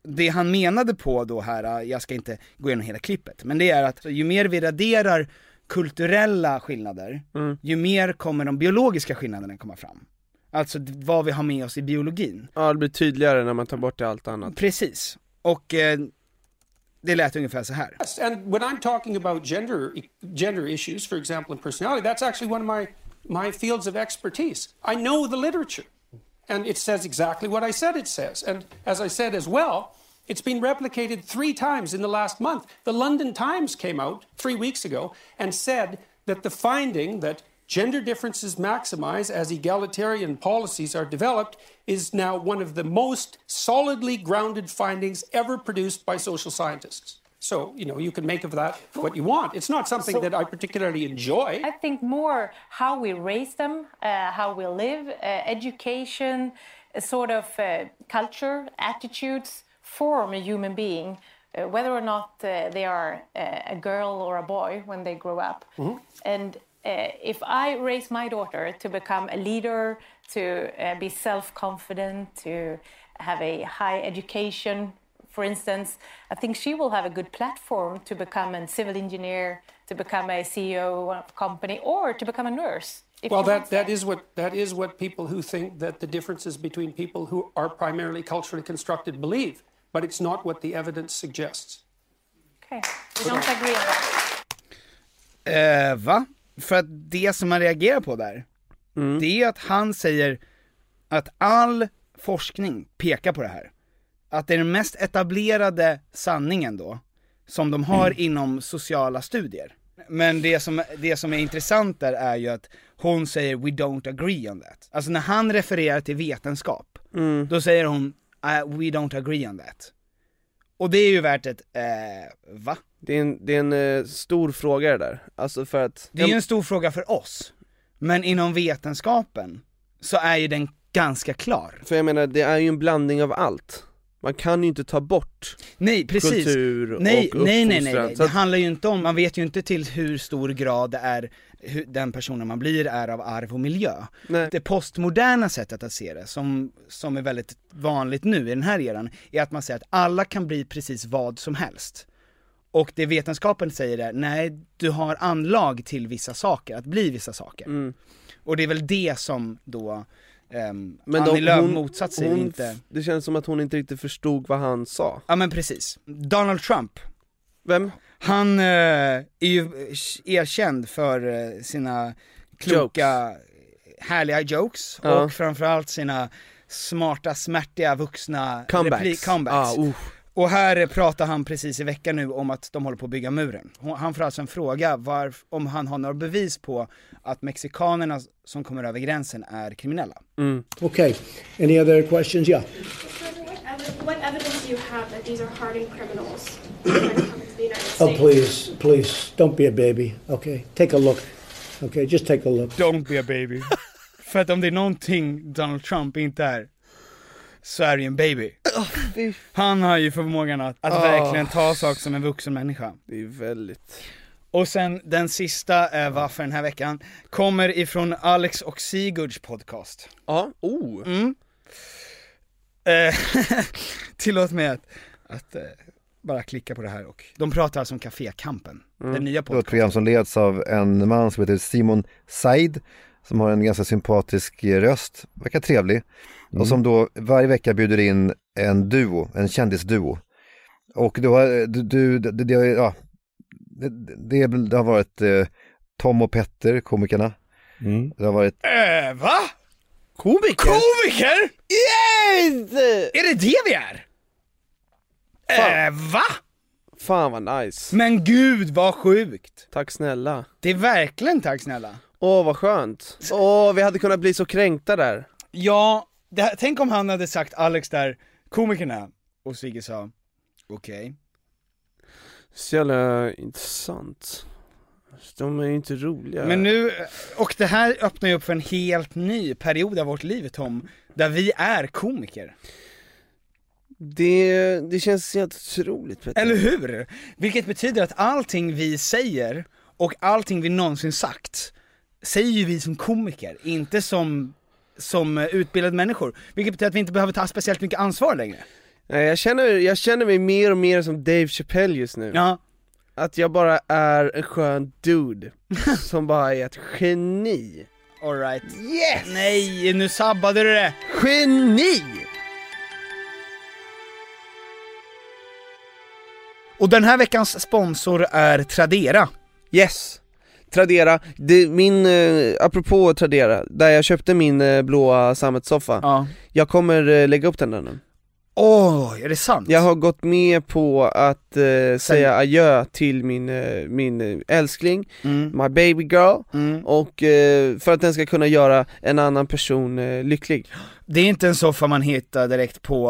[0.04, 3.58] det han menade på då här, eh, jag ska inte gå igenom hela klippet, men
[3.58, 5.28] det är att ju mer vi raderar
[5.68, 7.58] kulturella skillnader, Mm.
[7.62, 10.00] ju mer kommer de biologiska skillnaderna komma fram.
[10.52, 12.48] Alltså vad vi har med oss i biologin.
[12.54, 14.56] Ja, det blir tydligare när man tar bort allt annat.
[14.56, 15.18] Precis.
[15.42, 16.00] Och eh,
[17.02, 17.98] det lät ungefär så här.
[18.00, 19.92] Yes, and when I'm talking about gender
[20.36, 22.88] gender issues, for example, in personality, that's actually one of my
[23.24, 24.70] my fields of expertise.
[24.88, 25.88] I know the literature,
[26.48, 28.44] and it says exactly what I said it says.
[28.44, 29.96] And as I said as well,
[30.28, 32.66] it's been replicated three times in the last month.
[32.84, 38.02] The London Times came out three weeks ago and said that the finding that gender
[38.02, 41.56] differences maximize as egalitarian policies are developed
[41.86, 47.20] is now one of the most solidly grounded findings ever produced by social scientists.
[47.40, 49.54] So, you know, you can make of that what you want.
[49.54, 51.62] It's not something So- that I particularly enjoy.
[51.64, 56.52] I think more how we raise them, uh, how we live, uh, education,
[56.96, 61.20] a sort of uh, culture, attitudes form a human being,
[61.56, 65.16] uh, whether or not uh, they are uh, a girl or a boy when they
[65.16, 65.66] grow up.
[66.26, 70.00] And uh, if I raise my daughter to become a leader,
[70.32, 72.80] to uh, be self confident, to
[73.20, 74.94] have a high education,
[75.30, 75.98] for instance,
[76.32, 80.30] I think she will have a good platform to become a civil engineer, to become
[80.30, 83.04] a CEO of a company, or to become a nurse.
[83.22, 86.08] if well, she that, that is what that is what people who think that the
[86.08, 91.14] differences between people who are primarily culturally constructed believe, but it's not what the evidence
[91.14, 91.84] suggests.
[92.64, 92.82] Okay,
[93.18, 94.44] we don't agree on that.
[95.46, 96.28] Eh, va?
[96.60, 98.46] För att det som man reagerar på där,
[99.20, 100.40] det är att han säger
[101.08, 103.72] att all forskning pekar på det här.
[104.30, 107.00] Att det är den mest etablerade sanningen då,
[107.48, 109.76] som de har inom sociala studier.
[110.10, 114.10] Men det som, det som är intressant där är ju att hon säger 'We don't
[114.10, 117.00] agree on that' Alltså när han refererar till vetenskap,
[117.50, 118.14] då säger hon
[118.46, 119.92] "Uh, 'We don't agree on that'
[120.78, 122.78] Och det är ju värt ett, eh, va?
[123.00, 126.22] Det är en, det är en eh, stor fråga det där, alltså för att Det
[126.22, 127.54] är ju en stor fråga för oss,
[128.00, 129.62] men inom vetenskapen
[130.02, 131.82] så är ju den ganska klar.
[131.86, 133.84] För jag menar, det är ju en blandning av allt
[134.22, 138.06] Man kan ju inte ta bort Nej precis, kultur nej, och nej, nej, nej, uppfostran.
[138.06, 138.16] nej.
[138.16, 140.98] Så det handlar ju inte om, man vet ju inte till hur stor grad det
[140.98, 143.94] är, hur den personen man blir är av arv och miljö.
[144.52, 148.80] Det postmoderna sättet att se det, som, som är väldigt vanligt nu i den här
[148.80, 152.06] eran, är att man säger att alla kan bli precis vad som helst.
[152.72, 157.34] Och det vetenskapen säger är, nej du har anlag till vissa saker, att bli vissa
[157.34, 157.66] saker.
[157.66, 157.94] Mm.
[158.44, 160.06] Och det är väl det som då
[160.72, 162.78] um, Men Annie Lööf motsatt sig hon inte.
[162.90, 166.00] Det känns som att hon inte riktigt förstod vad han sa Ja men precis.
[166.06, 167.00] Donald Trump.
[167.64, 167.92] Vem?
[168.20, 169.70] Han eh, är ju
[170.26, 172.14] erkänd för eh, sina
[172.58, 173.36] kloka,
[174.00, 175.24] härliga jokes Ja.
[175.24, 176.30] och framförallt sina
[176.68, 179.26] smarta, smärtiga, vuxna Comebacks.
[179.26, 179.78] comebacks.
[179.78, 179.96] Ah, uh.
[180.34, 183.32] Och här pratar han precis i veckan nu om att de håller på att bygga
[183.32, 183.70] muren.
[183.98, 186.88] Han får alltså en fråga var, om han har några bevis på
[187.24, 190.18] att mexikanerna som kommer över gränsen är kriminella.
[190.82, 191.14] Okay.
[191.60, 192.50] Any other questions?
[192.50, 192.64] Yeah.
[194.06, 196.60] What evidence do you have that these are hardened criminals?
[198.00, 200.16] Oh, please, please, don't be a baby.
[200.28, 201.18] Okay, take a look.
[201.84, 202.70] Okay, just take a look.
[202.78, 203.62] Don't be a baby.
[204.24, 206.68] För att om det är någonting Donald Trump inte är,
[207.62, 208.52] så är det ju en baby.
[209.54, 212.94] Han har ju förmågan att, att verkligen ta saker som en vuxen människa.
[213.06, 214.04] Det är väldigt...
[214.52, 219.40] Och sen den sista eh, var för den här veckan, kommer ifrån Alex och Sigurds
[219.40, 220.10] podcast.
[220.26, 221.04] Ja, oh!
[221.08, 221.36] Mm.
[222.84, 223.16] Eh,
[224.18, 224.82] tillåt mig att,
[225.30, 225.62] att eh,
[226.22, 229.14] bara klicka på det här och, de pratar alltså om Cafékampen, Mm.
[229.14, 229.70] den nya Det var ett podcasten.
[229.70, 232.82] program som leds av en man som heter Simon Said
[233.28, 236.04] som har en ganska sympatisk röst, verkar trevlig
[236.52, 240.20] och som då varje vecka bjuder in en duo, en kändisduo.
[240.96, 242.94] Och då, har- du, du, det, det, ja,
[243.50, 243.90] det,
[244.30, 245.48] det, det har varit eh,
[245.98, 247.32] Tom och Petter, komikerna.
[248.18, 249.40] Det har varit Eh, va?
[250.16, 250.56] Komiker?
[250.56, 251.50] Komiker?
[251.70, 252.72] Yes!
[253.14, 254.06] Är det det vi är?
[255.88, 256.22] Eh, va?
[257.00, 257.96] Fan vad nice.
[257.96, 259.68] Men gud vad sjukt!
[259.72, 260.46] Tack snälla.
[260.60, 261.96] Det är verkligen tack snälla.
[262.20, 263.18] Åh vad skönt.
[263.32, 265.28] Åh, vi hade kunnat bli så kränkta där.
[265.52, 268.18] Ja, här, tänk om han hade sagt Alex där,
[268.50, 269.10] komikerna,
[269.44, 270.10] och Sigge sa,
[270.68, 271.16] okej.
[272.54, 274.46] Så jävla intressant.
[275.38, 276.46] De är ju inte roliga.
[276.46, 276.92] Men nu,
[277.38, 280.88] och det här öppnar ju upp för en helt ny period av vårt liv Tom,
[281.14, 282.56] där vi är komiker.
[283.98, 286.42] Det, det känns helt otroligt Petter.
[286.42, 287.08] Eller hur?
[287.38, 289.66] Vilket betyder att allting vi säger,
[289.98, 291.74] och allting vi någonsin sagt,
[292.22, 294.54] säger ju vi som komiker, inte som,
[295.00, 296.36] som eh, utbildade människor.
[296.54, 298.58] Vilket betyder att vi inte behöver ta speciellt mycket ansvar längre.
[299.08, 302.32] Nej, jag, känner, jag känner mig mer och mer som Dave Chappelle just nu.
[302.36, 302.58] Ja.
[303.16, 305.52] Att jag bara är en skön dude,
[306.00, 307.86] som bara är ett geni.
[308.24, 308.64] Alright.
[308.64, 309.24] Yes!
[309.28, 310.94] Nej, nu sabbade du det!
[311.24, 312.04] Geni!
[316.80, 319.30] Och den här veckans sponsor är Tradera.
[319.72, 320.19] Yes!
[320.72, 326.28] Tradera, det, min, eh, apropå Tradera, där jag köpte min eh, blåa sammetssoffa, Ja.
[326.52, 328.00] jag kommer eh, lägga upp den där nu.
[328.62, 329.70] Åh, är det sant?
[329.70, 335.08] Jag har gått med på att eh, säga adjö till min, eh, min eh, älskling,
[335.24, 335.52] Mm.
[335.58, 336.42] my baby girl,
[336.86, 340.68] och eh, för att den ska kunna göra en annan person eh, lycklig.
[341.06, 343.10] Det är inte en soffa man hittar direkt på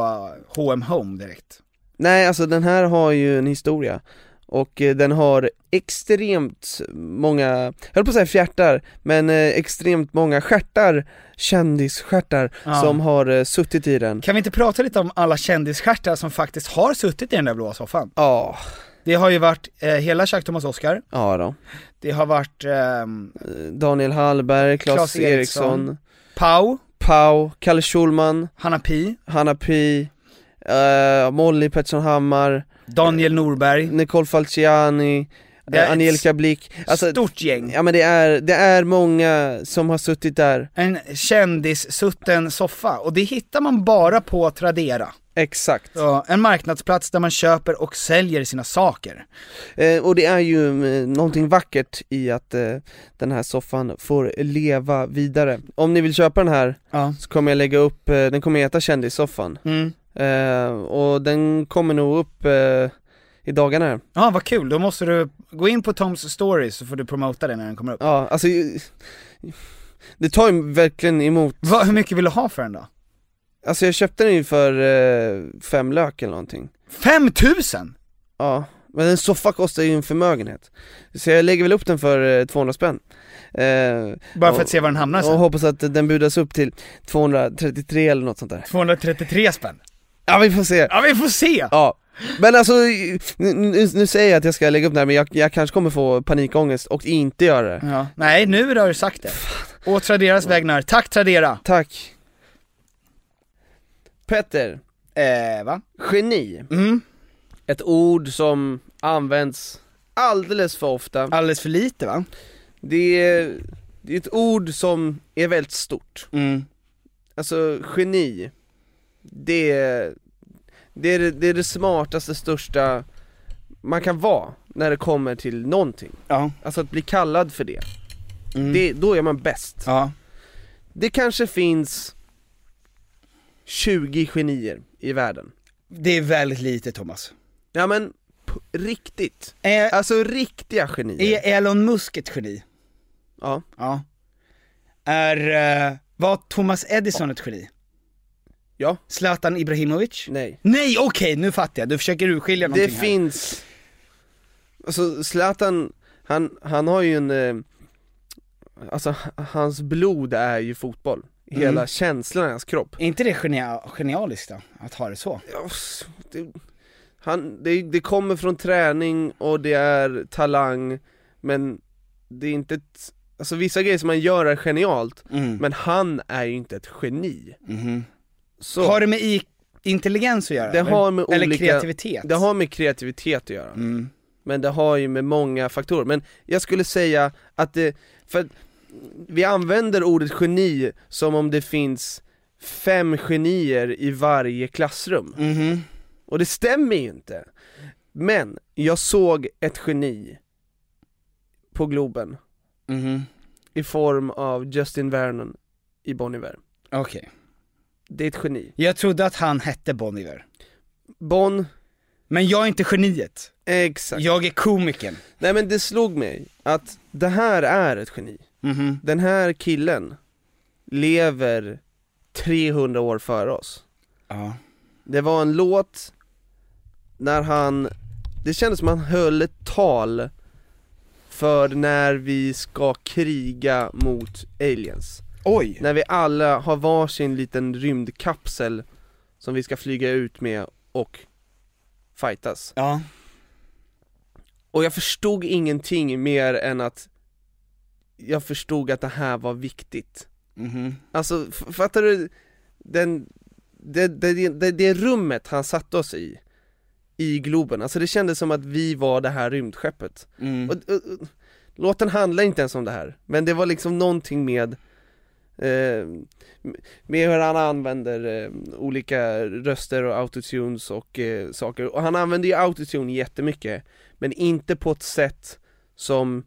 [0.55, 1.59] H&M Home direkt.
[1.97, 4.01] Nej, alltså den här har ju en historia
[4.51, 10.13] och eh, den har extremt många, jag höll på att säga fjärtar, men eh, extremt
[10.13, 11.05] många stjärtar,
[11.37, 12.73] kändisstjärtar, Ja.
[12.81, 14.21] som har eh, suttit i den.
[14.21, 17.53] Kan vi inte prata lite om alla kändisstjärtar som faktiskt har suttit i den där
[17.53, 18.11] blåa soffan?
[18.15, 18.57] Ja.
[19.03, 21.55] Det har ju varit eh, hela Jacques Thomas Oscar, Ja då.
[21.99, 23.31] det har varit ehm,
[23.71, 25.97] Daniel Hallberg, Claes, Claes Eriksson, Eriksson,
[26.35, 30.09] Pau, Pau, Kalle Schulman, Hanna Pi, Hanna Pi,
[30.65, 35.27] eh, Molly Pettersson Hammar, Daniel Norberg, Nicole Falciani,
[35.65, 37.71] Det är eh, Angelica Blick, alltså, stort gäng.
[37.71, 43.13] ja men det är, det är många som har suttit där, En kändissutten soffa, och
[43.13, 45.07] det hittar man bara på Tradera.
[45.35, 45.91] exakt.
[45.93, 49.25] Ja, en marknadsplats där man köper och säljer sina saker.
[49.75, 52.75] Eh, och det är ju eh, någonting vackert i att eh,
[53.17, 55.59] den här soffan får leva vidare.
[55.75, 57.13] Om ni vill köpa den här Ja.
[57.19, 59.57] så kommer jag lägga upp, eh, den kommer heta Kändissoffan.
[59.65, 59.93] Mm.
[60.19, 62.89] Eh, och den kommer nog upp eh,
[63.43, 63.99] i dagarna här.
[64.13, 67.47] Ja, vad kul, då måste du gå in på Toms stories så får du promota
[67.47, 67.99] den när den kommer upp.
[68.03, 68.47] Ja, alltså
[70.17, 71.55] det tar ju verkligen emot.
[71.59, 72.87] Va, hur mycket vill du ha för den då?
[73.67, 76.69] Alltså jag köpte den ju för eh, fem lök eller någonting.
[76.89, 77.95] 5000?
[78.37, 80.71] Ja, men en soffa kostar ju en förmögenhet.
[81.15, 82.99] Så jag lägger väl upp den för eh, 200 spänn.
[83.53, 83.63] Eh,
[84.35, 85.37] Bara för och- att se var den hamnar Och sen?
[85.37, 86.71] hoppas att den budas upp till
[87.05, 88.63] 233 eller något sånt där.
[88.71, 89.79] 233 spänn?
[90.31, 90.87] Ja vi får se!
[90.89, 91.67] Ja vi får se!
[91.71, 91.97] Ja,
[92.39, 92.73] men alltså,
[93.37, 95.73] nu, nu, säger jag att jag ska lägga upp den här men jag, jag kanske
[95.73, 97.87] kommer få panikångest och inte göra det.
[97.87, 98.07] Ja.
[98.15, 99.31] Nej, nu har du sagt det.
[99.85, 101.59] Å Traderas vägnar, tack Tradera!
[101.63, 102.15] Tack!
[104.27, 104.79] Petter,
[105.15, 105.81] Eh, va?
[106.11, 106.63] geni.
[106.71, 107.01] Mm.
[107.65, 109.79] Ett ord som används
[110.13, 111.23] alldeles för ofta.
[111.23, 112.23] Alldeles för lite va?
[112.81, 113.53] Det är,
[114.01, 116.27] det är ett ord som är väldigt stort.
[116.31, 116.65] Mm.
[117.35, 118.51] Alltså, geni,
[119.31, 120.13] det är,
[120.93, 123.03] det är det, det är det smartaste, största
[123.81, 126.11] man kan vara när det kommer till någonting.
[126.27, 126.51] Ja.
[126.63, 127.79] Alltså att bli kallad för det.
[128.55, 128.73] Mm.
[128.73, 129.83] det då är man bäst.
[129.85, 130.11] Ja.
[130.93, 132.15] Det kanske finns
[133.65, 135.51] 20 genier i världen.
[135.87, 137.33] Det är väldigt lite Thomas.
[137.71, 138.13] Ja men,
[138.71, 139.55] riktigt.
[139.61, 141.21] Är, Alltså riktiga genier.
[141.45, 142.63] är Elon Musk ett geni?
[143.41, 143.61] Ja.
[143.77, 144.03] Ja.
[145.03, 145.37] Är,
[145.91, 147.69] eh, var Thomas Edison ett geni?
[148.81, 148.97] Ja.
[149.07, 150.25] Zlatan Ibrahimovic?
[150.29, 150.59] Nej.
[150.61, 151.89] Nej, okej, nu fattar jag.
[151.89, 153.01] Du försöker urskilja Det någonting här.
[153.03, 153.63] finns,
[154.87, 157.55] alltså Zlatan, han, han har ju en, eh,
[158.91, 161.25] alltså hans blod är ju fotboll.
[161.51, 161.87] Hela Mm.
[161.87, 162.95] känslan i hans kropp.
[162.99, 164.61] Är inte det genia- genialiskt då?
[164.79, 165.41] Att ha det så?
[165.53, 165.69] Ja,
[166.31, 166.51] det,
[167.19, 170.99] han, det, det kommer från träning och det är talang,
[171.41, 171.81] men
[172.27, 175.55] det är inte ett, alltså vissa grejer som man gör är genialt, Mm.
[175.57, 177.55] men han är ju inte ett geni.
[177.59, 178.03] Mhm.
[178.59, 179.41] Så, Har det med i
[179.83, 180.71] intelligens att göra?
[180.71, 180.91] det eller?
[180.91, 182.21] har med eller olika, kreativitet?
[182.29, 183.71] Det har med kreativitet att göra.
[183.71, 184.09] Mm.
[184.43, 187.95] Men det har ju med många faktorer, men jag skulle säga att det,
[188.27, 188.47] för att
[189.27, 192.21] vi använder ordet geni som om det finns
[192.61, 195.35] fem genier i varje klassrum.
[195.37, 195.81] Mhm.
[196.25, 197.45] Och det stämmer ju inte.
[198.11, 200.37] Men jag såg ett geni
[201.73, 202.37] på Globen
[202.87, 203.21] Mhm.
[203.73, 205.57] i form av Justin Vernon
[206.03, 206.55] i Bon Iver.
[206.91, 207.29] Okej.
[208.11, 208.71] Det är ett geni.
[208.75, 210.45] Jag trodde att han hette Bon Iver.
[211.19, 211.65] Bon,
[212.27, 213.51] Men jag är inte geniet.
[213.65, 214.21] exakt.
[214.21, 215.15] Jag är komikern.
[215.37, 218.37] Nej men det slog mig att det här är ett geni.
[218.61, 218.99] Mhm.
[219.03, 220.15] Den här killen
[220.91, 221.79] lever
[222.33, 223.83] 300 år före oss.
[224.27, 224.53] Ja.
[225.03, 226.13] Det var en låt
[227.17, 227.89] när han,
[228.45, 230.29] det kändes som han höll ett tal
[231.29, 235.19] för när vi ska kriga mot aliens.
[235.57, 235.77] Oj!
[235.81, 238.83] När vi alla har varsin liten rymdkapsel
[239.39, 241.19] som vi ska flyga ut med och
[242.15, 242.73] fightas.
[242.75, 243.01] Ja.
[244.71, 247.09] Och jag förstod ingenting mer än att
[248.17, 250.27] jag förstod att det här var viktigt.
[250.53, 250.95] Mhm.
[251.11, 252.29] Alltså, f- fattar du?
[252.77, 253.25] Den,
[253.71, 256.39] det, det, det, det rummet han satte oss i,
[257.17, 260.27] i Globen, alltså det kändes som att vi var det här rymdskeppet.
[260.39, 260.69] Mm.
[260.69, 261.27] Och, och, och,
[261.75, 264.75] låten handlar inte ens om det här, men det var liksom någonting med
[265.61, 266.07] eh,
[267.03, 272.49] med hur han använder eh, olika röster och autotunes och eh, saker, och han använder
[272.49, 273.83] ju autotune jättemycket,
[274.17, 275.59] men inte på ett sätt
[275.95, 276.43] som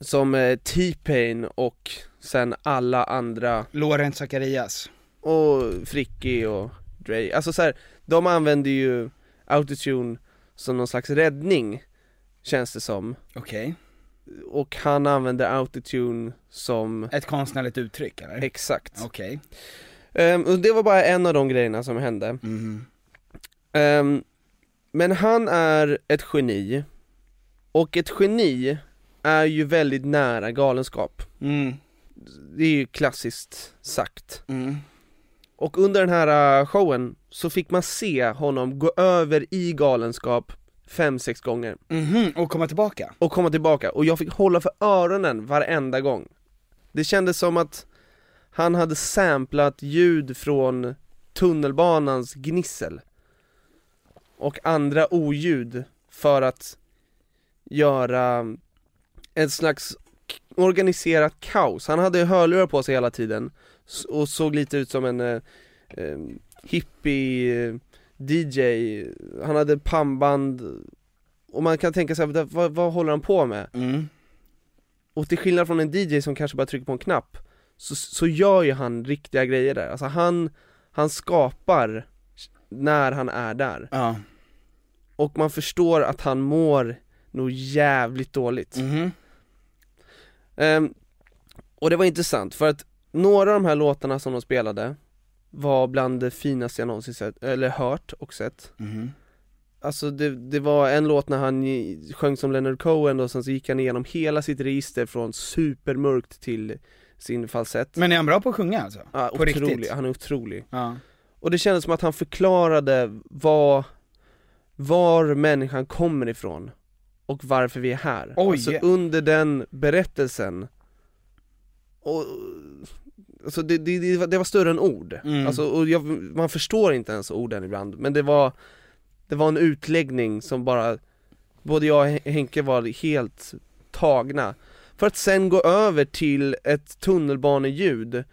[0.00, 4.90] som eh, T-Pain och sen alla andra Lorent Zacharias.
[5.20, 9.10] och Fricky och Dre, alltså så här, de använder ju
[9.44, 10.18] autotune
[10.54, 11.82] som någon slags räddning,
[12.42, 13.74] känns det som Okej.
[14.50, 18.44] Och han använder autotune som Ett konstnärligt uttryck eller?
[18.44, 19.40] Exakt Okej.
[20.14, 22.86] Ehm, Och det var bara en av de grejerna som hände Mhm.
[23.72, 24.24] Ehm,
[24.92, 26.84] Men han är ett geni
[27.72, 28.78] Och ett geni
[29.22, 31.74] är ju väldigt nära galenskap Mm.
[32.56, 34.76] Det är ju klassiskt sagt Mm.
[35.56, 40.52] Och under den här uh, showen så fick man se honom gå över i galenskap
[40.88, 43.14] fem, sex gånger Mhm, och komma tillbaka?
[43.18, 46.28] och komma tillbaka, och jag fick hålla för öronen varenda gång
[46.92, 47.86] Det kändes som att
[48.50, 50.94] han hade samplat ljud från
[51.32, 53.00] tunnelbanans gnissel
[54.36, 56.76] och andra oljud för att
[57.70, 58.56] göra
[59.34, 59.96] ett slags
[60.32, 61.88] k- organiserat kaos.
[61.88, 63.50] Han hade hörlurar på sig hela tiden
[63.86, 65.40] s- och såg lite ut som en eh,
[65.88, 66.18] eh,
[66.62, 67.74] hippie eh,
[68.18, 68.60] DJ,
[69.44, 70.84] han hade pannband
[71.52, 73.68] och man kan tänka sig, vad, vad håller han på med?
[73.72, 74.08] Mm.
[75.14, 77.38] Och till skillnad från en DJ som kanske bara trycker på en knapp
[77.76, 80.50] Så, så gör ju han riktiga grejer där, alltså han,
[80.90, 82.06] han skapar
[82.68, 84.16] när han är där Ja.
[85.16, 86.96] Och man förstår att han mår
[87.30, 89.10] nog jävligt dåligt Mhm.
[90.56, 90.94] Ehm,
[91.74, 94.96] Och det var intressant för att några av de här låtarna som de spelade
[95.50, 99.10] Var bland det finaste jag någonsin sett, eller hört och sett Mhm.
[99.80, 101.64] Alltså det, det var en låt när han
[102.14, 106.40] sjöng som Leonard Cohen och sen så gick han igenom hela sitt register från supermörkt
[106.40, 106.78] till
[107.18, 109.00] sin falsett Men är han bra på att sjunga alltså?
[109.12, 109.90] Ja, på otrolig, riktigt?
[109.90, 110.96] han är otrolig Ja.
[111.40, 113.84] Och det kändes som att han förklarade vad,
[114.76, 116.70] var människan kommer ifrån
[117.26, 118.52] och varför vi är här Oj.
[118.52, 120.68] Alltså under den berättelsen
[122.00, 122.24] och,
[123.44, 125.46] Alltså det, det, det, var, det var större än ord, Mm.
[125.46, 126.04] alltså, och jag,
[126.36, 128.52] man förstår inte ens orden ibland, men det var
[129.28, 130.98] Det var en utläggning som bara
[131.62, 133.54] Både jag och Henke var helt
[133.90, 134.54] tagna
[134.96, 138.24] För att sen gå över till ett tunnelbaneljud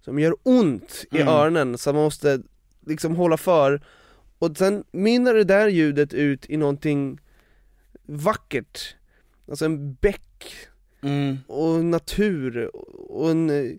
[0.00, 1.28] Som gör ont i Mm.
[1.28, 2.42] öronen, så man måste
[2.86, 3.80] liksom hålla för
[4.38, 7.18] Och sen mynnar det där ljudet ut i någonting
[8.06, 8.96] vackert
[9.48, 10.20] Alltså en bäck
[11.02, 11.36] Mm.
[11.46, 12.70] och natur
[13.10, 13.78] och en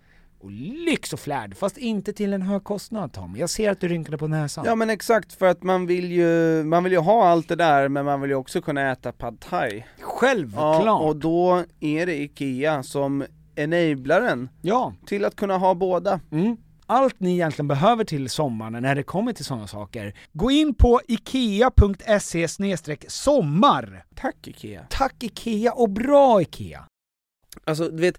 [0.43, 3.35] och lyx och flärd, fast inte till en hög kostnad Tom.
[3.37, 4.65] Jag ser att du rynkade på näsan.
[4.67, 7.89] Ja men exakt, för att man vill ju, man vill ju ha allt det där
[7.89, 9.85] men man vill ju också kunna äta pad thai.
[10.01, 10.85] Självklart!
[10.85, 13.25] Ja, och då är det IKEA som
[13.55, 14.93] enablaren Ja.
[15.05, 16.19] till att kunna ha båda.
[16.31, 16.57] Mm.
[16.85, 21.01] Allt ni egentligen behöver till sommaren när det kommer till sådana saker, gå in på
[21.07, 22.47] ikea.se
[23.07, 24.05] sommar.
[24.15, 24.85] Tack IKEA.
[24.89, 26.85] Tack IKEA och bra IKEA.
[27.63, 28.17] Alltså du vet,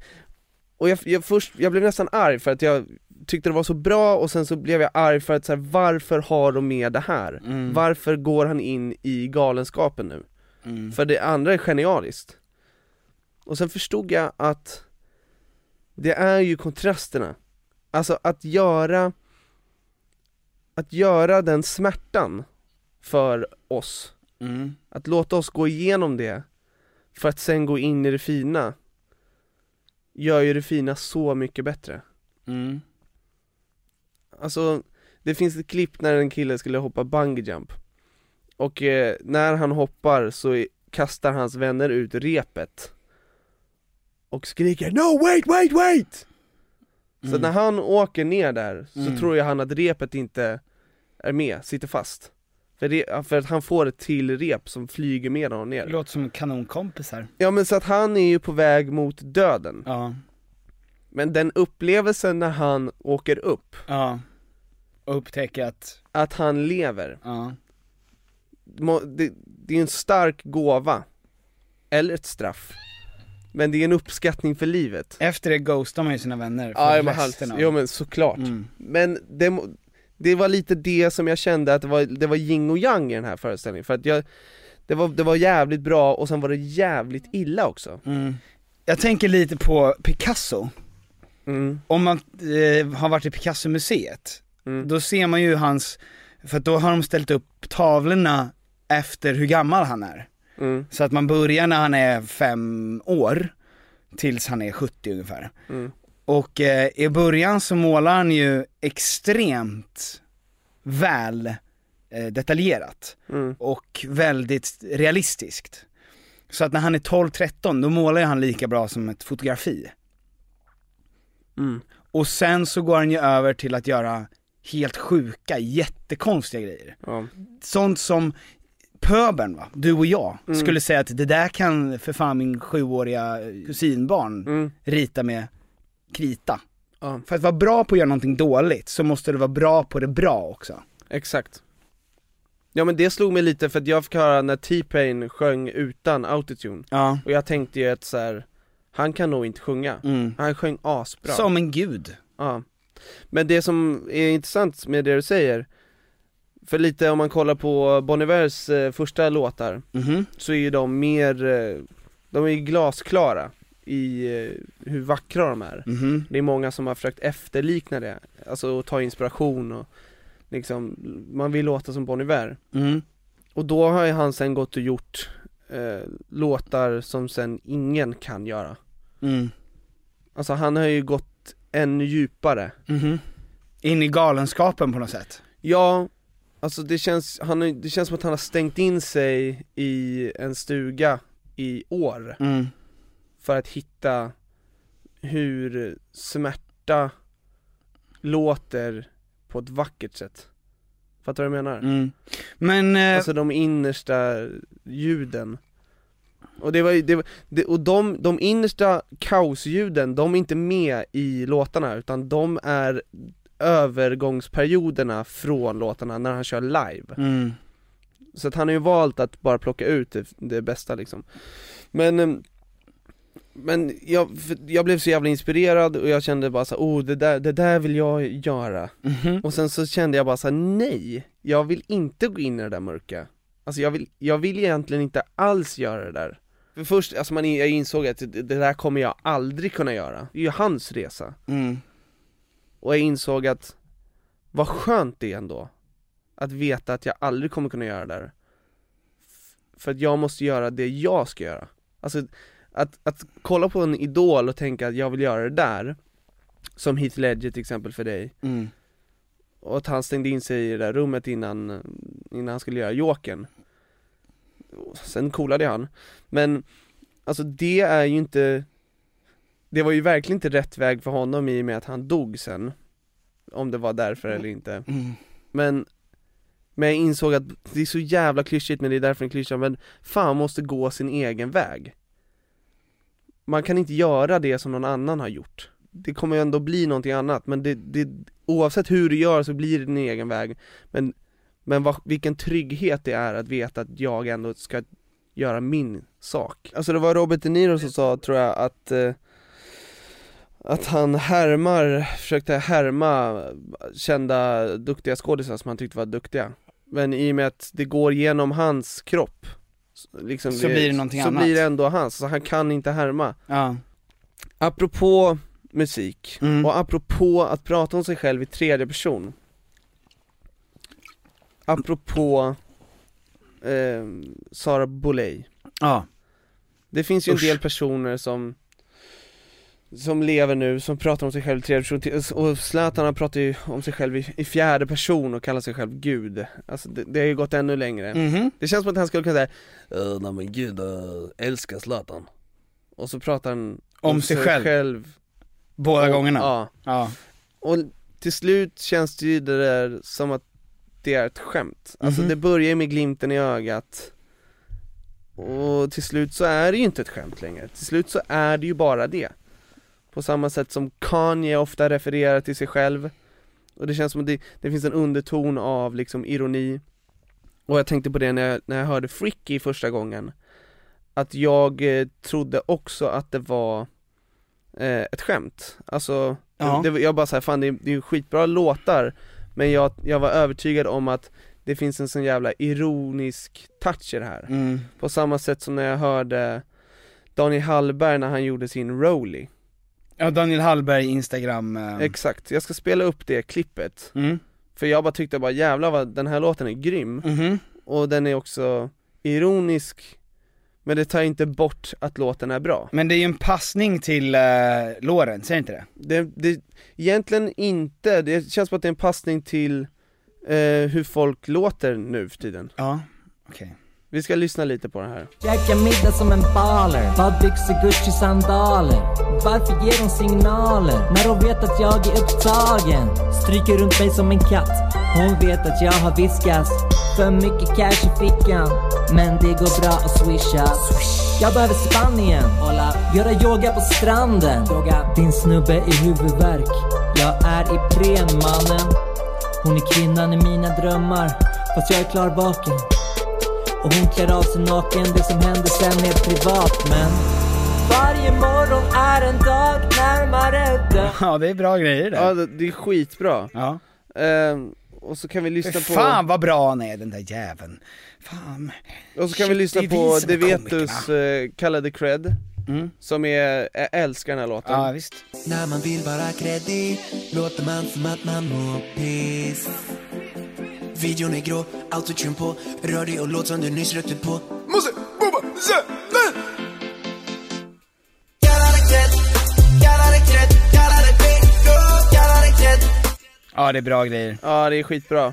[0.82, 2.86] och jag, jag, först, jag blev nästan arg för att jag
[3.26, 5.60] tyckte det var så bra och sen så blev jag arg för att så här,
[5.70, 7.40] varför har de med det här?
[7.44, 7.72] Mm.
[7.72, 10.22] Varför går han in i galenskapen nu?
[10.64, 10.92] Mm.
[10.92, 12.36] För det andra är genialiskt.
[13.44, 14.84] Och sen förstod jag att
[15.94, 17.34] det är ju kontrasterna.
[17.90, 19.12] Alltså att göra,
[20.74, 22.44] att göra den smärtan
[23.00, 24.74] för oss, Mm.
[24.88, 26.42] att låta oss gå igenom det,
[27.18, 28.74] för att sen gå in i det fina,
[30.14, 32.02] gör ju det fina så mycket bättre.
[32.46, 32.80] Mm.
[34.40, 34.82] Alltså,
[35.22, 37.72] det finns ett klipp när en kille skulle hoppa bungee jump
[38.56, 42.92] Och eh, när han hoppar så kastar hans vänner ut repet
[44.28, 46.26] Och skriker 'No wait, wait, wait!'
[47.20, 47.40] Så Mm.
[47.40, 49.18] när han åker ner där så Mm.
[49.18, 50.60] tror jag han att repet inte
[51.18, 52.31] är med, sitter fast
[52.88, 56.10] för, för att han får ett till rep som flyger med honom ner Det låter
[56.10, 57.26] som kanonkompisar.
[57.38, 60.14] Ja men så att han är ju på väg mot döden Ja.
[61.10, 64.20] Men den upplevelsen när han åker upp Ja.
[65.04, 67.52] Och upptäcker att, Att han lever ja.
[69.04, 71.04] det, det är en stark gåva
[71.90, 72.72] Eller ett straff
[73.52, 76.96] Men det är en uppskattning för livet Efter det ghostar man ju sina vänner för
[76.96, 78.68] Ja men, resten av- ja, men såklart Mm.
[78.76, 79.58] Men det,
[80.22, 83.12] det var lite det som jag kände att det var, det var yin och yang
[83.12, 84.24] i den här föreställningen för att jag
[84.86, 88.34] det var, det var jävligt bra och sen var det jävligt illa också Mm.
[88.84, 90.68] Jag tänker lite på Picasso.
[91.46, 91.80] Mm.
[91.86, 94.88] Om man eh, har varit i Picasso-museet, Mm.
[94.88, 95.98] då ser man ju hans,
[96.44, 98.50] för då har de ställt upp tavlorna
[98.88, 100.28] efter hur gammal han är.
[100.58, 100.86] Mm.
[100.90, 103.54] Så att man börjar när han är fem år,
[104.16, 105.50] tills han är 70 ungefär.
[105.68, 105.92] Mm.
[106.24, 110.22] Och eh, i början så målar han ju extremt
[110.82, 111.46] väl
[112.10, 113.54] eh, detaljerat Mm.
[113.58, 115.84] och väldigt realistiskt.
[116.50, 119.86] Så att när han är 12-13 då målar han lika bra som ett fotografi.
[121.58, 121.80] Mm.
[122.12, 124.26] Och sen så går han ju över till att göra
[124.72, 126.96] helt sjuka, jättekonstiga grejer.
[127.06, 127.26] Ja.
[127.62, 128.32] Sånt som
[129.00, 130.60] pöbeln va, du och jag, Mm.
[130.60, 134.72] skulle säga att det där kan för fan min sjuåriga kusinbarn Mm.
[134.84, 135.44] rita med
[136.12, 136.60] krita.
[137.00, 137.20] Ja.
[137.26, 140.00] För att vara bra på att göra någonting dåligt så måste du vara bra på
[140.00, 140.82] det bra också.
[141.08, 141.62] Exakt
[142.72, 146.24] Ja men det slog mig lite för att jag fick höra när T-Pain sjöng utan
[146.24, 147.18] autotune Ja.
[147.24, 148.46] Och jag tänkte ju att så här,
[148.92, 150.34] han kan nog inte sjunga Mm.
[150.38, 152.16] Han sjöng asbra Som en gud.
[152.38, 152.62] Ja
[153.30, 155.66] Men det som är intressant med det du säger
[156.66, 160.26] För lite om man kollar på Bon Ivers eh, första låtar Mhm.
[160.36, 161.76] Så är ju de mer, eh,
[162.30, 163.50] de är glasklara
[163.84, 164.50] i eh,
[164.90, 166.24] hur vackra de är Mhm.
[166.30, 169.86] Det är många som har försökt efterlikna det, alltså att ta inspiration och
[170.48, 170.96] liksom,
[171.32, 173.02] man vill låta som Bon Iver Mm.
[173.54, 175.30] Och då har ju han sen gått och gjort
[175.68, 178.76] eh, låtar som sen ingen kan göra
[179.20, 179.50] Mm.
[180.34, 183.18] Alltså han har ju gått ännu djupare Mhm.
[183.80, 185.42] In i galenskapen på något sätt.
[185.60, 186.08] Ja,
[186.60, 190.54] alltså det känns, han, det känns som att han har stängt in sig i en
[190.54, 191.20] stuga
[191.56, 192.66] i år Mm.
[193.42, 194.32] För att hitta
[195.20, 197.10] hur smärta
[198.20, 199.08] låter
[199.48, 200.48] på ett vackert sätt
[201.22, 201.78] Fattar du vad jag menar?
[201.78, 202.12] Mm.
[202.58, 204.48] Men, eh, Alltså de innersta
[204.84, 205.58] ljuden
[206.60, 210.54] Och det var ju, det, var- det, och de, de innersta kaosljuden, de är inte
[210.54, 213.02] med i låtarna utan de är
[213.58, 217.52] övergångsperioderna från låtarna när han kör live Mm.
[218.34, 221.24] Så att han har ju valt att bara plocka ut det, det bästa liksom
[221.90, 222.42] Men ehm,
[223.52, 227.14] men jag, jag blev så jävla inspirerad och jag kände bara så här, oh det
[227.14, 228.90] där, det där vill jag göra.
[229.02, 229.40] Mhm.
[229.40, 232.62] Och sen så kände jag bara så här, nej, jag vill inte gå in i
[232.62, 233.26] det där mörka.
[233.64, 236.38] Alltså jag vill, jag vill egentligen inte alls göra det där.
[236.74, 240.28] För först, alltså man, jag insåg att det, det där kommer jag aldrig kunna göra,
[240.32, 241.34] det är ju hans resa.
[241.46, 241.78] Mm.
[242.80, 243.76] Och jag insåg att,
[244.50, 245.68] vad skönt det är ändå
[246.34, 248.32] Att veta att jag aldrig kommer kunna göra det där.
[249.76, 251.68] För att jag måste göra det jag ska göra.
[252.00, 252.22] Alltså,
[252.72, 255.96] att, att kolla på en idol och tänka att jag vill göra det där
[256.76, 258.34] Som Heath Ledger till exempel för dig.
[258.40, 258.68] Mm.
[259.60, 261.82] Och att han stängde in sig i det där rummet innan,
[262.30, 263.46] innan han skulle göra Jokern.
[264.94, 265.88] Sen coolade han.
[266.28, 266.62] Men,
[267.24, 268.64] alltså det är ju inte
[269.68, 272.38] Det var ju verkligen inte rätt väg för honom i och med att han dog
[272.38, 272.72] sen.
[273.52, 274.72] Om det var därför eller inte.
[274.86, 275.12] Mm.
[275.50, 275.86] Men
[276.74, 277.42] Men jag insåg att
[277.72, 279.56] det är så jävla klyschigt men det är därför en klyscha.
[279.56, 281.94] Men Fan måste gå sin egen väg
[283.52, 285.70] man kan inte göra det som någon annan har gjort.
[285.90, 288.08] Det kommer ju ändå bli någonting annat men det, det
[288.46, 290.58] Oavsett hur du gör så blir det din egen väg.
[290.90, 291.14] Men
[291.64, 294.82] Men vad, vilken trygghet det är att veta att jag ändå ska
[295.34, 296.72] göra min sak.
[296.74, 299.12] Alltså det var Robert De Niro som sa tror jag att eh,
[300.64, 303.42] att han härmar, försökte härma
[303.94, 306.52] kända duktiga skådisar som han tyckte var duktiga.
[306.84, 309.46] Men i och med att det går genom hans kropp
[310.20, 311.42] liksom Så blir det någonting så annat.
[311.44, 313.76] blir det ändå hans, så han kan inte härma Ja.
[314.58, 315.38] Apropå
[315.70, 316.64] musik, Mm.
[316.66, 319.32] och apropå att prata om sig själv i tredje person
[321.64, 322.56] Apropå
[323.62, 324.04] eh,
[324.52, 325.44] Sara Boulay
[325.80, 326.06] Ja.
[326.90, 327.42] Det finns ju Usch.
[327.42, 328.54] en del personer som
[329.96, 333.40] som lever nu, som pratar om sig själv i tredje person, och Zlatan han pratar
[333.40, 337.04] ju om sig själv i, i fjärde person och kallar sig själv gud Alltså det,
[337.06, 338.50] det har ju gått ännu längre Mhm.
[338.58, 339.48] Det känns som att han skulle kunna säga
[339.90, 342.26] "Eh, nej men gud, uh, älskar Zlatan
[342.96, 345.08] Och så pratar han Om sig själv.
[345.76, 346.38] Båda Och- gångerna.
[346.38, 347.10] Ja Ja.
[347.60, 347.76] Och
[348.20, 350.42] till slut känns det ju det där som att
[351.02, 352.28] det är ett skämt Alltså Mhm.
[352.28, 354.12] det börjar ju med glimten i ögat
[355.36, 358.58] Och till slut så är det ju inte ett skämt längre, till slut så är
[358.58, 359.28] det ju bara det
[360.12, 363.10] På samma sätt som Kanye ofta refererar till sig själv.
[363.74, 366.80] Och det känns som att det, det finns en underton av liksom ironi.
[367.66, 370.32] Och jag tänkte på det när jag, när jag hörde Fricky första gången.
[371.14, 373.86] Att jag eh, trodde också att det var
[374.76, 375.78] eh, ett skämt.
[375.86, 376.80] Alltså, Ja.
[376.84, 379.14] det, jag bara såhär, fan det är, det är skitbra låtar.
[379.54, 381.30] Men jag, jag var övertygad om att
[381.64, 384.46] det finns en sån jävla ironisk touch i det här.
[384.48, 384.80] Mm.
[385.00, 386.62] På samma sätt som när jag hörde
[387.34, 389.46] Daniel Hallberg när han gjorde sin Rolly
[390.16, 391.76] Ja, Daniel Hallberg, Instagram.
[391.76, 394.38] eh, Exakt, jag ska spela upp det klippet Mm.
[394.76, 397.58] För jag bara tyckte bara jävlar vad den här låten är grym Mhm.
[397.84, 398.90] Och den är också
[399.22, 400.18] ironisk
[400.84, 402.88] men det tar inte bort att låten är bra.
[402.92, 404.30] Men det är ju en passning till
[405.00, 405.84] Lorentz, är det inte det?
[405.94, 406.60] Det, det,
[406.96, 409.80] egentligen inte, det känns som att det är en passning till
[410.48, 410.56] eh,
[410.90, 412.72] hur folk låter nu för tiden.
[412.76, 413.00] Ja,
[413.48, 413.74] okej.
[414.14, 415.26] Vi ska lyssna lite på det här.
[415.42, 417.16] Käkar middag som en baler.
[417.16, 419.00] Badbyxor, Gucci-sandaler
[419.44, 420.98] Varför ger de signaler?
[421.14, 423.32] När de vet att jag är upptagen?
[423.42, 424.94] Stryker runt mig som en katt.
[425.16, 426.68] Hon vet att jag har viskat
[427.16, 428.68] För mycket cash i fickan.
[429.14, 430.66] Men det går bra att swisha.
[431.40, 432.44] Jag behöver Spanien.
[433.16, 434.64] Göra yoga på stranden.
[435.16, 436.72] Din snubbe är huvudvärk.
[437.16, 438.88] Jag är Ipren mannen
[439.64, 441.28] Hon är kvinnan i mina drömmar.
[441.74, 442.91] Fast jag är klarvaken
[443.84, 447.10] och hon klär av sig naken, det som händer sen är privat men
[447.90, 452.16] Varje morgon är en dag närmare död Ja det är bra grejer det.
[452.16, 453.48] Ja det, det är skitbra.
[453.52, 453.78] Ja.
[454.14, 455.80] Ehm, och så kan vi lyssna på...
[455.80, 457.80] Fan vad bra han är den där jäveln.
[458.20, 458.72] Fan.
[459.16, 461.90] Och så kan vi Shit, lyssna det är vi på som är Devetus eh, kallade
[461.90, 462.36] Cred,
[463.00, 464.74] som är, jag älskar den här låten.
[464.74, 464.86] Mm.
[464.86, 465.14] Ja visst.
[465.46, 467.00] När man vill vara kreddig
[467.32, 469.68] låter man som att man mår piss
[471.02, 474.90] Videon är grå, autotune på, rör dig och låt som du nyss rökte på Måste,
[475.60, 475.74] se,
[476.12, 476.42] nej!
[483.54, 484.38] Ja det är bra grejer.
[484.42, 485.32] Ja det är skitbra.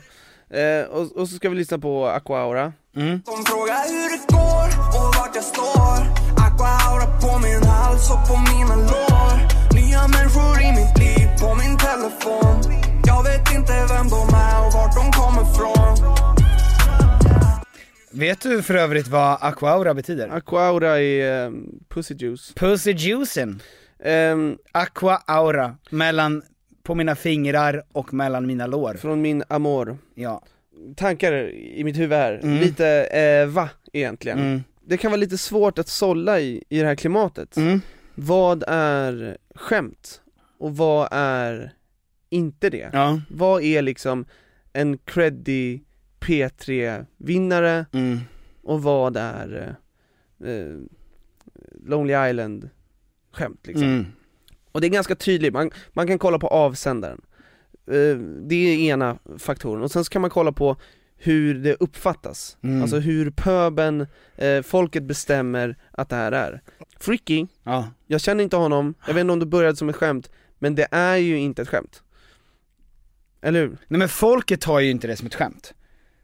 [0.50, 2.74] Eh, och, och så ska vi lyssna på Aquaura.
[2.96, 3.22] Mm.
[3.26, 4.68] De frågar hur det går
[4.98, 6.00] och vart jag står
[6.46, 11.56] Aqua aura på min hals och på mina lår Nya människor i mitt liv på
[11.56, 12.74] min telefon
[13.06, 16.16] Jag vet inte vem de är och vart de kommer från
[18.12, 20.30] Vet du för övrigt vad aquaura betyder?
[20.30, 22.54] Aquaura är um, pussy juice.
[22.56, 23.62] Pussy juicen.
[24.06, 26.42] Um, Aqua aura, mellan,
[26.84, 28.94] på mina fingrar och mellan mina lår.
[28.94, 29.98] Från min amor.
[30.16, 30.42] Ja.
[30.96, 32.60] Tankar i mitt huvud här, Mm.
[32.60, 34.40] lite eh, va egentligen.
[34.40, 34.64] Mm.
[34.88, 37.58] Det kan vara lite svårt att sålla i, i det här klimatet.
[37.58, 37.82] Mm.
[38.16, 40.22] Vad är skämt?
[40.58, 41.72] Och vad är
[42.30, 42.90] inte det?
[42.94, 43.22] Ja.
[43.30, 44.26] Vad är liksom
[44.74, 45.80] en creddy
[46.20, 48.20] P3-vinnare Mm.
[48.64, 49.76] och vad är
[50.46, 50.78] eh,
[51.86, 52.70] Lonely Island
[53.32, 53.88] skämt liksom?
[53.88, 54.06] Mm.
[54.72, 57.22] Och det är ganska tydligt, man, man kan kolla på avsändaren
[57.88, 60.76] Eh, Det är ena faktorn, och sen så kan man kolla på
[61.22, 62.82] hur det uppfattas, Mm.
[62.82, 64.08] alltså hur pöben,
[64.38, 66.62] eh, folket bestämmer att det här är
[67.00, 67.88] Freaky, Ja.
[68.08, 70.88] jag känner inte honom, jag vet inte om det började som ett skämt, men det
[70.92, 72.04] är ju inte ett skämt
[73.42, 73.70] Eller hur?
[73.88, 75.74] Nej men folket tar ju inte det som ett skämt.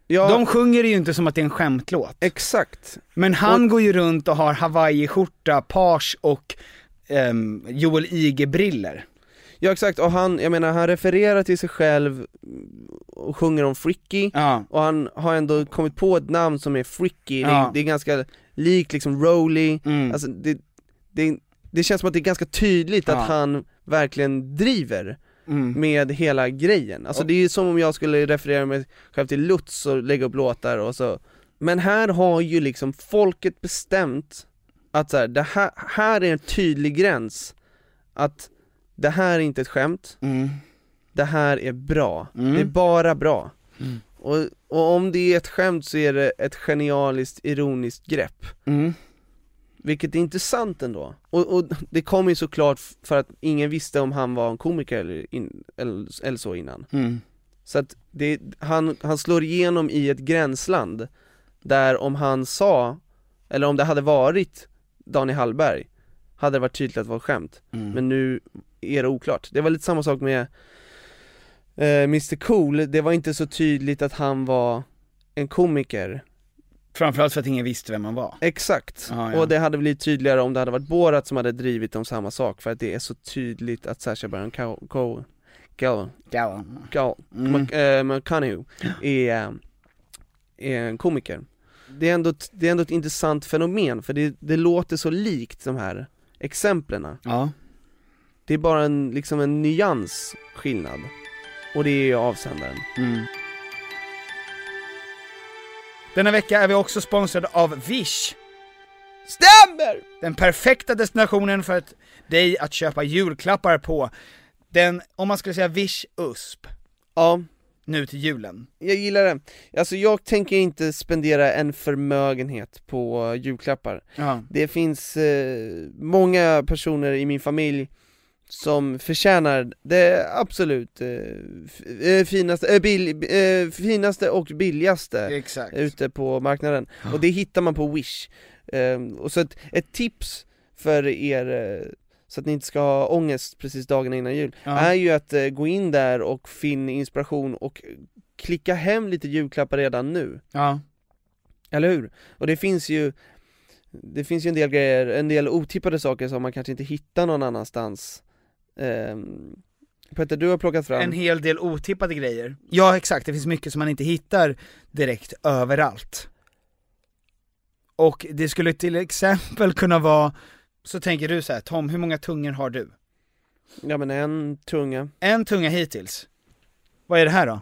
[0.08, 2.16] Ja, De sjunger det ju inte som att det är en skämtlåt.
[2.20, 6.56] exakt Men han går ju runt och har hawaiiskjorta, page och
[7.08, 9.06] ehm, Joel Ige-briller.
[9.60, 12.26] Ja exakt, och han, jag menar han refererar till sig själv
[13.08, 14.64] och sjunger om Fricky, Ja.
[14.70, 17.70] och han har ändå kommit på ett namn som är Fricky, det, Ja.
[17.70, 20.12] är, det är ganska likt liksom Rowley, Mm.
[20.12, 20.58] alltså det,
[21.12, 21.38] det,
[21.72, 23.14] det känns som att det är ganska tydligt Ja.
[23.16, 25.72] att han verkligen driver Mm.
[25.80, 29.42] med hela grejen, alltså det är ju som om jag skulle referera mig själv till
[29.42, 31.20] Lutz och lägga upp låtar och så
[31.60, 34.48] Men här har ju liksom folket bestämt
[34.92, 37.56] att så här, det här, här är en tydlig gräns
[38.14, 38.50] Att
[38.96, 40.50] det här är inte ett skämt, Mm.
[41.14, 42.54] det här är bra, Mm.
[42.54, 44.00] det är bara bra Mm.
[44.16, 44.38] och,
[44.68, 48.94] och om det är ett skämt så är det ett genialiskt, ironiskt grepp Mm.
[49.78, 54.12] Vilket är intressant ändå, och, och det kom ju såklart för att ingen visste om
[54.12, 57.22] han var en komiker eller, in, eller, eller så innan Mm.
[57.64, 61.08] Så att det, han, han slår igenom i ett gränsland
[61.62, 62.98] Där om han sa,
[63.50, 64.68] eller om det hade varit
[65.06, 65.88] Daniel Hallberg
[66.36, 67.92] Hade det varit tydligt att det var skämt, Mm.
[67.92, 68.40] men nu
[69.02, 69.50] det oklart.
[69.52, 70.42] Det var lite samma sak med
[71.76, 74.84] eh, Mr Cool, det var inte så tydligt att han var
[75.36, 76.24] en komiker.
[76.94, 78.36] Framförallt för att ingen visste vem han var.
[78.42, 79.40] Exakt, Ja, ja.
[79.40, 82.32] och det hade blivit tydligare om det hade varit Borat som hade drivit om samma
[82.32, 86.10] sak för att det är så tydligt att Sacha Baron Cohen, Cohen,
[86.92, 88.64] Cohen, McConaughey
[89.02, 89.54] är,
[90.58, 91.42] är en komiker.
[91.90, 95.66] Det är, ändå det är ändå ett intressant fenomen för det, det låter så likt
[95.66, 96.08] de här
[96.40, 97.18] exemplen.
[97.24, 97.50] Ja.
[98.48, 101.00] Det är bara en, liksom en nyans skillnad
[101.76, 103.26] Och det är avsändaren Mm.
[106.16, 108.36] Denna vecka är vi också sponsrade av Wish.
[109.28, 110.02] Stämmer!
[110.22, 111.94] Den perfekta destinationen för att
[112.28, 114.10] dig att köpa julklappar på.
[114.70, 116.68] Den, om man skulle säga Wish USP,
[117.16, 117.42] Ja,
[117.86, 118.68] nu till julen.
[118.80, 119.40] jag gillar det.
[119.80, 124.44] Alltså jag tänker inte spendera en förmögenhet på julklappar Ja.
[124.50, 125.70] Det finns eh,
[126.00, 127.90] många personer i min familj
[128.50, 135.74] som förtjänar det absolut eh, eh, finaste, eh, bill, eh, finaste och billigaste Exakt.
[135.74, 138.30] ute på marknaden, och det hittar man på Wish
[138.74, 141.50] Ehm, och så ett, ett tips för er,
[141.82, 141.88] eh,
[142.28, 144.80] så att ni inte ska ha ångest precis dagarna innan jul, Ja.
[144.80, 147.82] är ju att eh, gå in där och finna inspiration och
[148.36, 150.40] klicka hem lite julklappar redan nu.
[150.52, 150.80] Ja.
[151.72, 152.12] Eller hur?
[152.38, 153.14] Och det finns ju
[153.92, 157.26] Det finns ju en del grejer, en del otippade saker som man kanske inte hittar
[157.26, 158.24] någon annanstans
[158.80, 159.56] Ehm,
[160.16, 162.56] Petter, du har plockat fram En hel del otippade grejer.
[162.70, 164.56] Ja exakt, det finns mycket som man inte hittar
[164.92, 166.30] direkt överallt.
[167.96, 170.36] Och det skulle till exempel kunna vara,
[170.84, 172.90] så tänker du så här, Tom, hur många tungor har du?
[173.82, 176.28] Ja men en tunga En tunga hittills.
[177.08, 177.62] Vad är det här då?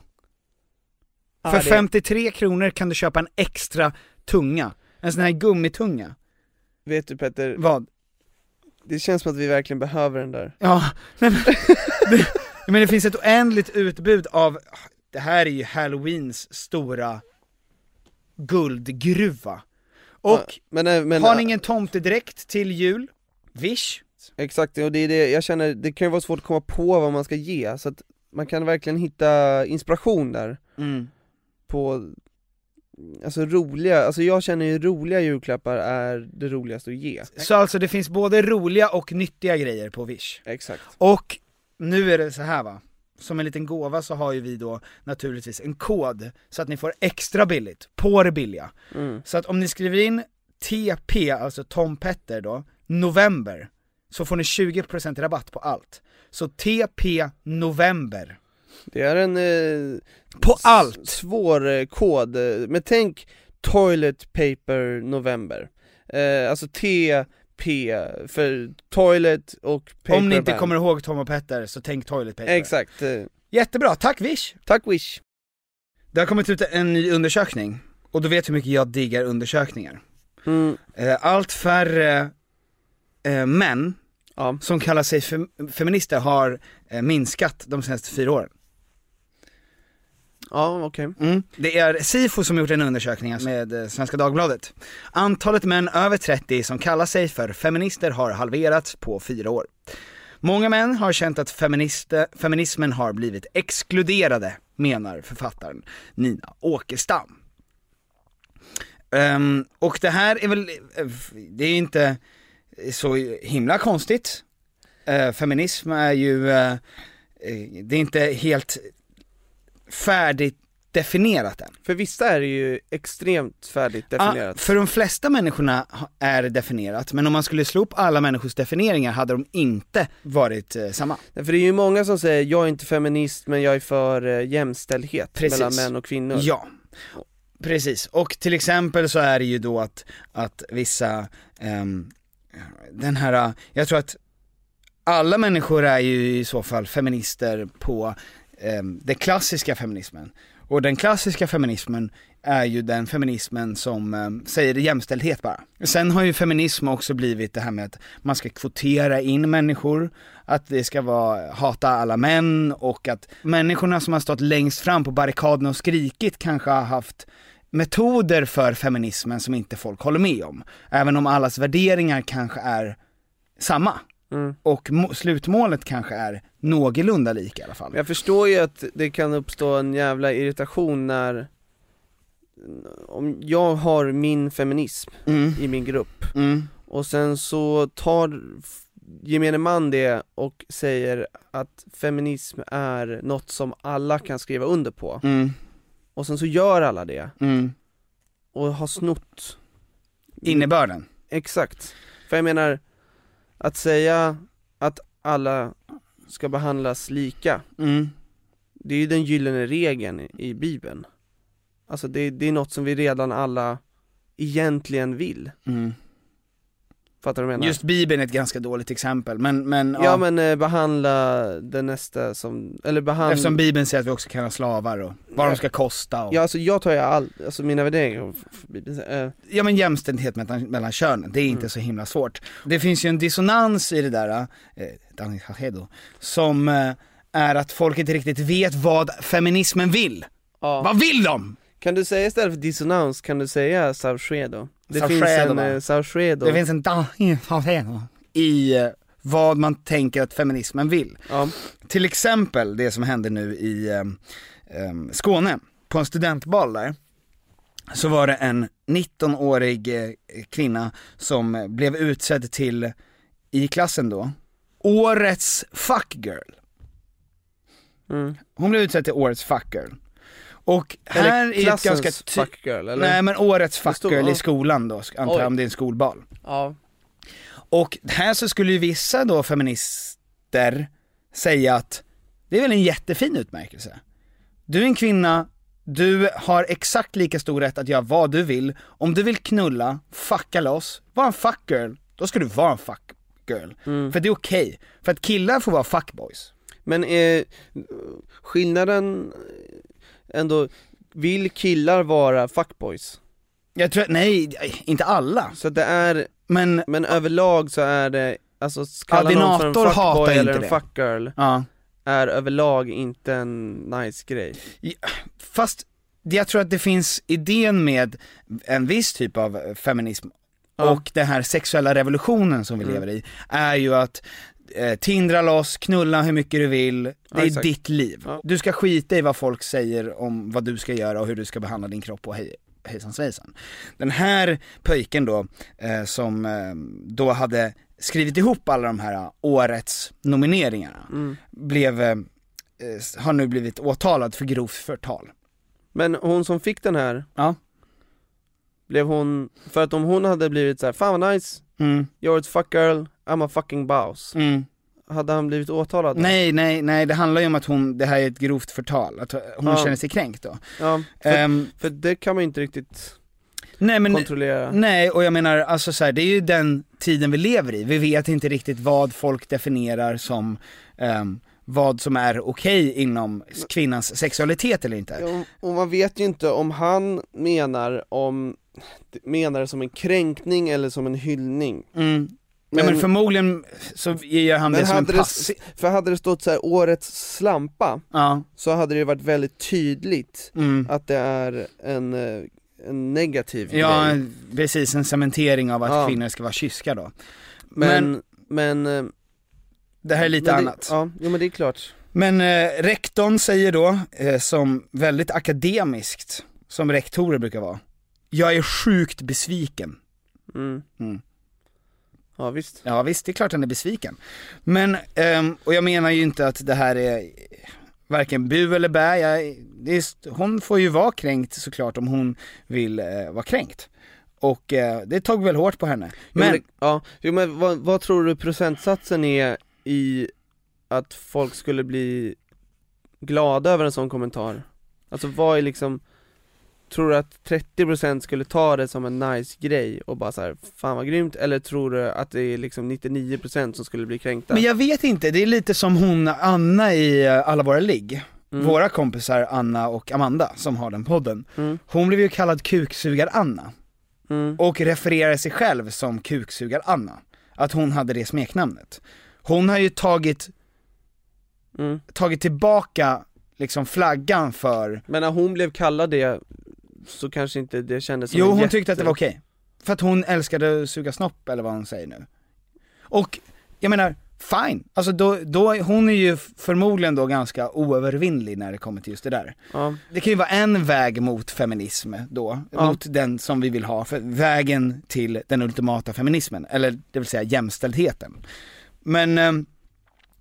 [1.41, 3.93] Ja, För det- 53 kronor kan du köpa en extra
[4.25, 4.73] tunga.
[4.99, 6.15] En sån här gummitunga.
[6.85, 7.55] Vet du Petter?
[7.57, 7.87] Vad?
[8.85, 10.83] Det känns som att vi verkligen behöver den där Ja,
[11.19, 11.33] men,
[12.09, 12.27] det,
[12.67, 14.57] men det finns ett oändligt utbud av,
[15.11, 17.21] det här är ju halloweens stora
[18.35, 19.61] guldgruva.
[20.05, 23.07] Och, Ja, men, eh, men, har ni ingen tomtedräkt till jul?
[23.53, 24.01] Vish?
[24.37, 26.99] Exakt, och det är det, jag känner, det kan ju vara svårt att komma på
[26.99, 31.07] vad man ska ge, så att man kan verkligen hitta inspiration där Mm.
[31.67, 32.11] På,
[33.23, 37.79] alltså roliga, alltså jag känner ju roliga julklappar är det roligaste att ge Så alltså
[37.79, 40.41] det finns både roliga och nyttiga grejer på Wish.
[40.45, 41.39] Exakt Och
[41.79, 42.81] nu är det så här va,
[43.19, 46.77] som en liten gåva så har ju vi då naturligtvis en kod så att ni
[46.77, 48.71] får extra billigt, på det billiga.
[48.95, 49.21] Mm.
[49.25, 50.23] Så att om ni skriver in
[50.69, 53.69] TP, alltså Tom Petter då, november,
[54.09, 56.01] så får ni 20% rabatt på allt.
[56.29, 58.39] Så TP november.
[58.85, 59.99] Det är en eh,
[60.41, 61.07] På allt!
[61.09, 62.35] svår eh, kod,
[62.69, 63.27] men tänk
[63.61, 65.69] Toilet Paper November
[66.09, 67.95] eh, Alltså TP
[68.27, 70.59] för Toilet och Paper Om ni inte Band.
[70.59, 72.53] kommer ihåg Tom och Petter så tänk Toilet Paper.
[72.53, 73.21] Exakt eh,
[73.51, 74.55] Jättebra, tack Wish!
[74.65, 75.21] Tack Wish!
[76.11, 77.79] Det har kommit ut en ny undersökning,
[78.11, 80.01] och du vet hur mycket jag diggar undersökningar.
[80.45, 80.77] Mm.
[80.95, 82.29] Eh, Allt färre
[83.23, 83.93] eh, män
[84.35, 84.57] Ja.
[84.61, 86.59] som kallar sig fem- feminister har
[87.01, 88.49] minskat de senaste fyra åren.
[90.53, 91.43] Ja, okej Mm.
[91.55, 94.73] Det är Sifo som gjort en undersökning alltså med eh, Svenska Dagbladet.
[95.11, 99.65] Antalet män över 30 som kallar sig för feminister har halverats på fyra år.
[100.39, 101.49] Många män har känt att
[102.35, 105.81] feminismen har blivit exkluderade, menar författaren
[106.15, 107.35] Nina Åkerstam.
[109.11, 111.05] Um, och det här är väl, eh,
[111.49, 112.17] det är inte
[112.91, 114.43] så himla konstigt.
[115.09, 116.75] Uh, feminism är ju, uh,
[117.83, 118.77] det är inte helt
[119.93, 120.57] färdigt
[120.93, 121.69] definierat än.
[121.85, 125.87] För vissa är det ju extremt färdigt definierat för de flesta människorna
[126.19, 130.07] är det definierat, men om man skulle slå upp alla människors definieringar hade de inte
[130.21, 131.17] varit eh, samma.
[131.33, 134.25] För det är ju många som säger, jag är inte feminist men jag är för
[134.25, 135.59] eh, jämställdhet Precis.
[135.59, 136.67] mellan män och kvinnor Ja,
[137.63, 138.05] precis.
[138.05, 141.27] Och till exempel så är det ju då att, att vissa,
[141.59, 142.11] ehm,
[142.91, 144.15] den här, jag tror att
[145.03, 148.15] alla människor är ju i så fall feminister på
[148.61, 150.31] Ehm, den klassiska feminismen.
[150.67, 152.11] Och den klassiska feminismen
[152.43, 155.61] är ju den feminismen som eh, säger jämställdhet bara.
[155.83, 160.11] Sen har ju feminism också blivit det här med att man ska kvotera in människor,
[160.45, 165.03] att det ska vara hata alla män och att människorna som har stått längst fram
[165.03, 167.27] på barrikaden och skrikit kanske har haft
[167.69, 170.63] metoder för feminismen som inte folk håller med om.
[170.91, 172.97] Även om allas värderingar kanske är
[173.59, 173.99] samma.
[174.33, 174.55] Mm.
[174.63, 177.91] Och slutmålet kanske är någorlunda lika i alla fall.
[177.95, 181.47] Jag förstår ju att det kan uppstå en jävla irritation när
[183.07, 185.53] Om jag har min feminism Mm.
[185.59, 186.63] i min grupp Mm.
[186.85, 188.41] och sen så tar
[189.21, 195.19] gemene man det och säger att feminism är något som alla kan skriva under på
[195.23, 195.49] Mm.
[196.13, 197.73] och sen så gör alla det Mm.
[198.53, 199.57] och har snott
[200.41, 201.05] Innebörden.
[201.29, 201.95] Exakt,
[202.29, 202.79] för jag menar
[203.63, 204.37] att säga
[204.77, 205.73] att alla
[206.27, 208.09] ska behandlas lika Mm.
[208.73, 211.05] Det är ju den gyllene regeln i- bibeln
[211.87, 213.77] Alltså det, det är något som vi redan alla
[214.37, 215.93] egentligen vill Mm.
[217.23, 217.67] Fattar du vad jag menar?
[217.67, 222.33] Just bibeln är ett ganska dåligt exempel, men, men ja, men eh, behandla den nästa
[222.33, 225.55] som, eller behandla Eftersom bibeln säger att vi också kan ha slavar och vad de
[225.55, 229.01] ska kosta och Ja alltså jag tar ju all, alltså mina värderingar av f- bibeln,
[229.09, 232.41] eh, Ja men jämställdhet mellan, mellan könen, det är inte så himla svårt.
[232.65, 235.87] Det finns ju en dissonans i det där, eh, Hajedo,
[236.19, 236.91] som eh,
[237.31, 240.25] är att folk inte riktigt vet vad feminismen vill.
[240.61, 240.81] ja.
[240.81, 241.55] Vad vill de?
[241.79, 244.67] Kan du säga istället för dissonans, kan du säga Saucedo?
[244.93, 246.83] Det Saucedo, finns en eh, Saucedo Det finns en
[247.47, 248.01] Hajedo
[248.33, 248.87] i eh,
[249.21, 251.17] vad man tänker att feminismen vill.
[251.29, 251.49] Ja.
[251.87, 253.99] Till exempel det som hände nu i eh,
[254.79, 256.95] eh, Skåne, på en studentbal där,
[257.93, 260.11] så var det en 19-årig eh,
[260.49, 262.91] kvinna som eh, blev utsedd till,
[263.51, 264.31] i klassen då,
[264.79, 266.53] årets fuckgirl.
[268.09, 268.35] Mm.
[268.55, 269.89] Hon blev utsedd till årets fuckgirl.
[270.65, 272.97] Och här Eller är ett ganska fuckgirl, eller?
[272.97, 276.23] Nej men årets fuckgirl i skolan då, antar jag om det är en skolbal.
[276.43, 276.75] Ja.
[277.69, 280.87] Och här så skulle ju vissa då feminister
[281.35, 282.03] säga att
[282.49, 283.99] det är väl en jättefin utmärkelse.
[284.65, 285.47] Du är en kvinna,
[285.83, 288.75] du har exakt lika stor rätt att göra vad du vill.
[288.81, 293.73] Om du vill knulla, fucka loss, var en fuckgirl, då ska du vara en fuckgirl.
[294.11, 294.79] För det är okej.
[295.01, 296.53] För att killar får vara fuckboys.
[296.83, 297.45] Men är
[298.41, 299.33] skillnaden
[300.33, 300.67] ändå,
[301.13, 303.19] vill killar vara fuckboys?
[303.73, 304.49] Jag tror, nej,
[304.85, 305.51] inte alla.
[305.55, 310.33] Så det är, men, men överlag så är det, alltså kalla någon för en fuckboy
[310.37, 310.67] eller en det.
[310.67, 311.63] fuckgirl Ja.
[312.05, 314.53] är överlag inte en nice grej.
[315.39, 315.87] Fast
[316.23, 318.15] jag tror att det finns idén med
[318.65, 320.27] en viss typ av feminism
[320.77, 322.93] och den här sexuella revolutionen som vi Mm.
[322.95, 324.21] lever i, är ju att
[324.75, 327.63] eh, tindra loss, knulla hur mycket du vill, det Ja, är exakt.
[327.63, 328.25] ditt liv.
[328.43, 331.45] Du ska skita i vad folk säger om vad du ska göra och hur du
[331.45, 333.53] ska behandla din kropp och hej, hejsan svejsan.
[333.97, 335.45] Den här pöjken då,
[335.77, 336.51] eh, som eh,
[337.05, 341.35] då hade skrivit ihop alla de här årets nomineringarna, Mm.
[341.51, 342.17] blev, eh, eh,
[343.23, 345.31] har nu blivit åtalad för grovt förtal.
[345.93, 347.55] Men hon som fick den här, ja.
[348.87, 352.07] blev hon, för att om hon hade blivit så här, fan vad nice, Mm.
[352.21, 354.35] you're a fuck girl, I'm a fucking boss.
[354.35, 354.65] Mm.
[355.09, 356.21] Hade han blivit åtalad då?
[356.21, 359.19] Nej, nej, nej, det handlar ju om att hon, det här är ett grovt förtal,
[359.19, 359.77] att hon Ja.
[359.77, 360.57] känner sig kränkt då.
[360.79, 363.15] Ja, för, Ehm, för det kan man ju inte riktigt
[363.77, 364.71] nej, men, kontrollera.
[364.71, 367.83] Nej, och jag menar alltså så här, det är ju den tiden vi lever i,
[367.83, 370.57] vi vet inte riktigt vad folk definierar som
[370.97, 375.17] ehm, vad som är okej inom kvinnans sexualitet eller inte.
[375.21, 378.55] Ja, och man vet ju inte om han menar om,
[379.23, 381.83] menar det som en kränkning eller som en hyllning.
[381.95, 382.29] Mm.
[382.69, 383.63] Men, ja, men förmodligen
[383.95, 385.47] så gör han det Men som en pass.
[385.47, 388.43] det, för hade det stått så här årets slampa, Ja.
[388.55, 390.87] så hade det varit väldigt tydligt Mm.
[390.89, 392.43] att det är en, eh,
[392.87, 394.25] en negativ Ja, grej.
[394.55, 396.07] precis, en cementering av att Ja.
[396.07, 397.11] kvinnor ska vara kyska då.
[397.69, 399.03] Men, men, eh,
[400.01, 400.87] det här är lite men det- annat.
[400.91, 401.93] Ja, jo men det är klart.
[402.11, 407.79] Men eh, rektorn säger då, eh, som väldigt akademiskt, som rektorer brukar vara,
[408.33, 409.95] jag är sjukt besviken.
[410.55, 410.83] Mm.
[410.99, 411.21] Mm.
[412.35, 412.81] Ja visst.
[412.83, 414.17] Ja visst, det är klart han är besviken.
[414.63, 417.29] Men, ehm, och jag menar ju inte att det här är
[418.07, 422.35] varken bu eller bä, jag, är, hon får ju vara kränkt såklart om hon
[422.67, 423.89] vill eh, vara kränkt.
[424.39, 426.11] Och eh, det tog väl hårt på henne.
[426.31, 430.27] Men, Men, det, ja, jo, men vad, vad tror du procentsatsen är i
[430.87, 432.35] att folk skulle bli
[433.19, 434.63] glada över en sån kommentar?
[435.09, 435.99] Alltså vad är liksom,
[436.93, 440.55] tror du att 30% skulle ta det som en nice grej och bara så här,
[440.75, 444.53] fan vad grymt, eller tror du att det är liksom 99% som skulle bli kränkta?
[444.53, 448.23] men jag vet inte, det är lite som hon Anna i eh, Alla våra ligg.
[448.53, 448.65] Mm.
[448.65, 451.45] Våra kompisar Anna och Amanda som har den podden.
[451.57, 451.79] Mm.
[451.85, 453.71] Hon blev ju kallad kuksugar-Anna.
[454.57, 457.19] Och refererar sig själv som kuksugar-Anna.
[457.55, 459.01] Att hon hade det smeknamnet.
[459.41, 460.49] Hon har ju tagit,
[461.79, 461.99] Mm.
[462.13, 463.23] tagit tillbaka
[463.57, 466.39] liksom flaggan för, Men när hon blev kallad det,
[467.07, 468.71] så kanske inte det kändes som jo hon jätte...
[468.71, 469.41] tyckte att det var okej.
[469.83, 472.25] För att hon älskade att suga snopp eller vad hon säger nu.
[473.01, 473.39] Och
[473.79, 474.83] jag menar, fine.
[474.93, 479.23] Alltså då, då, hon är ju förmodligen då ganska oövervinnlig när det kommer till just
[479.23, 479.55] det där.
[479.73, 479.95] Ja.
[480.11, 482.85] Det kan ju vara en väg mot feminism då, Ja.
[482.85, 487.27] mot den som vi vill ha, för vägen till den ultimata feminismen, eller det vill
[487.27, 488.45] säga jämställdheten.
[488.99, 489.51] Men eh,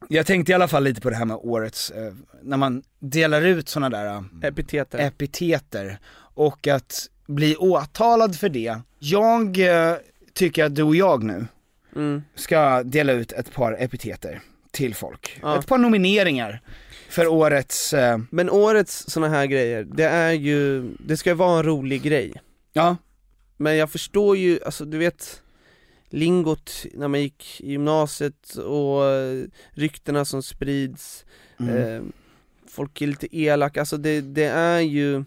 [0.09, 3.43] jag tänkte i alla fall lite på det här med årets, eh, när man delar
[3.43, 4.99] ut sådana där eh, Epiteter.
[4.99, 5.99] epiteter
[6.35, 8.77] och att bli åtalad för det.
[8.99, 9.97] Jag eh,
[10.35, 11.47] tycker att du och jag nu
[11.97, 12.23] Mm.
[12.35, 14.41] ska dela ut ett par epiteter
[14.71, 15.39] till folk.
[15.43, 15.59] Ja.
[15.59, 16.61] Ett par nomineringar
[17.09, 17.93] för årets...
[17.93, 22.33] Eh, Men årets såna här grejer, det är ju, det ska vara en rolig grej
[22.73, 22.97] Ja
[23.57, 25.42] Men jag förstår ju, alltså du vet
[26.13, 31.25] Lingot när man gick i gymnasiet och eh, ryktena som sprids
[31.61, 31.77] Mm.
[31.77, 32.03] eh,
[32.69, 35.25] Folk är lite elaka, alltså det, det är ju mm,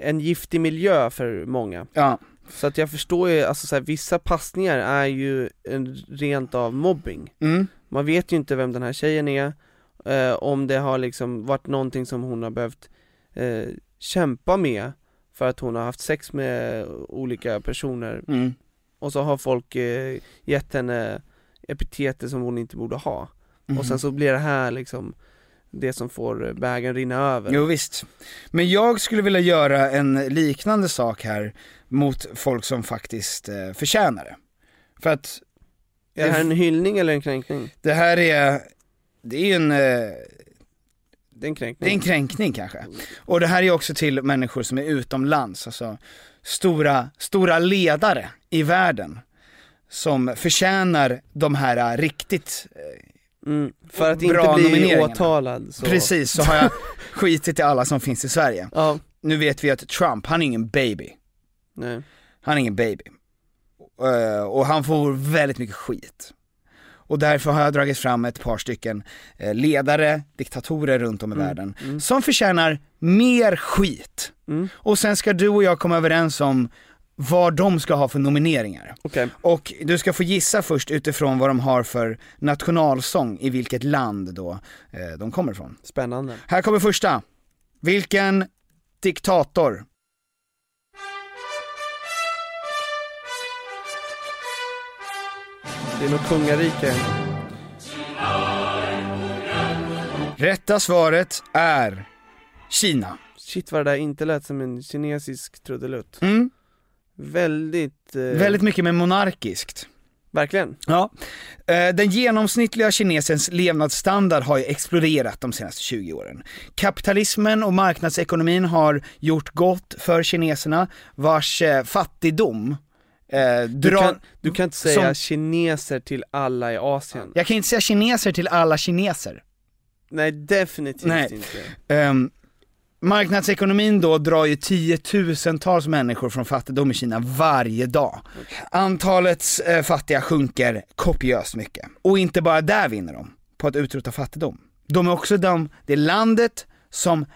[0.00, 2.18] en giftig miljö för många Ja.
[2.50, 6.74] Så att jag förstår ju, alltså så här, vissa passningar är ju en rent av
[6.74, 7.66] mobbing Mm.
[7.88, 9.52] Man vet ju inte vem den här tjejen är,
[10.04, 12.90] eh, om det har liksom varit någonting som hon har behövt
[13.34, 13.64] eh,
[13.98, 14.92] kämpa med
[15.32, 18.54] för att hon har haft sex med olika personer Mm.
[19.06, 21.22] Och så har folk eh, gett henne
[21.68, 23.28] epiteter som hon inte borde ha
[23.68, 23.78] Mhm.
[23.78, 25.14] och sen så blir det här liksom
[25.70, 27.50] det som får bägaren rinna över.
[27.52, 28.04] Jo visst.
[28.50, 31.54] Men jag skulle vilja göra en liknande sak här
[31.88, 34.36] mot folk som faktiskt eh, förtjänar det.
[35.02, 35.38] För att
[36.14, 37.74] Är det här en hyllning eller en kränkning?
[37.82, 38.60] det här är,
[39.22, 41.76] det är en, eh, Det är en kränkning.
[41.78, 42.86] det är en kränkning kanske.
[43.16, 45.98] Och det här är också till människor som är utomlands, alltså
[46.46, 49.18] stora, stora ledare i världen.
[49.88, 53.10] Som förtjänar de här eh, riktigt eh,
[53.46, 55.12] Mm, för att inte bra bli nomineringarna.
[55.12, 55.86] åtalad så.
[55.86, 56.70] Precis, så har jag
[57.12, 58.68] skitit i alla som finns i Sverige.
[58.72, 58.98] Ja.
[59.20, 61.12] Nu vet vi att Trump, han är ingen baby.
[61.74, 62.02] Nej.
[62.40, 63.04] Han är ingen baby.
[64.48, 66.32] Och han får väldigt mycket skit.
[67.06, 69.02] Och därför har jag dragit fram ett par stycken
[69.36, 72.00] eh, ledare, diktatorer runt om i Mm, världen, mm.
[72.00, 74.32] som förtjänar mer skit.
[74.48, 74.68] Mm.
[74.74, 76.68] Och sen ska du och jag komma överens om
[77.16, 78.94] vad de ska ha för nomineringar.
[79.02, 79.28] Okej.
[79.40, 84.34] Och du ska få gissa först utifrån vad de har för nationalsång, i vilket land
[84.34, 84.58] då
[84.90, 85.76] eh, de kommer ifrån.
[85.82, 86.34] Spännande.
[86.46, 87.22] Här kommer första.
[87.80, 88.44] Vilken
[89.00, 89.84] diktator
[96.00, 96.94] Det är nog kungarike.
[100.36, 102.08] Rätta svaret är
[102.70, 103.18] Kina.
[103.36, 106.18] Shit vad det där inte lät som en kinesisk trudelutt.
[106.22, 106.50] Mm.
[107.18, 108.16] Väldigt...
[108.16, 109.86] Eh, Väldigt mycket med monarkiskt.
[110.30, 110.76] Verkligen.
[110.86, 111.10] Ja.
[111.66, 116.42] Eh, Den genomsnittliga kinesens levnadsstandard har ju exploderat de senaste 20 åren.
[116.74, 122.76] Kapitalismen och marknadsekonomin har gjort gott för kineserna vars eh, fattigdom
[123.28, 127.32] eh, Du kan, du kan inte säga som- kineser till alla i Asien.
[127.34, 129.42] Jag kan inte säga kineser till alla kineser.
[130.10, 131.28] Nej, definitivt Nej.
[131.34, 131.94] inte.
[131.94, 132.30] Ehm,
[133.00, 138.20] marknadsekonomin då drar ju tiotusentals människor från fattigdom i Kina varje dag.
[138.70, 141.86] Antalet eh, fattiga sjunker kopiöst mycket.
[142.02, 144.60] Och inte bara där vinner de, på att utrota fattigdom.
[144.88, 147.26] De är också de, det landet som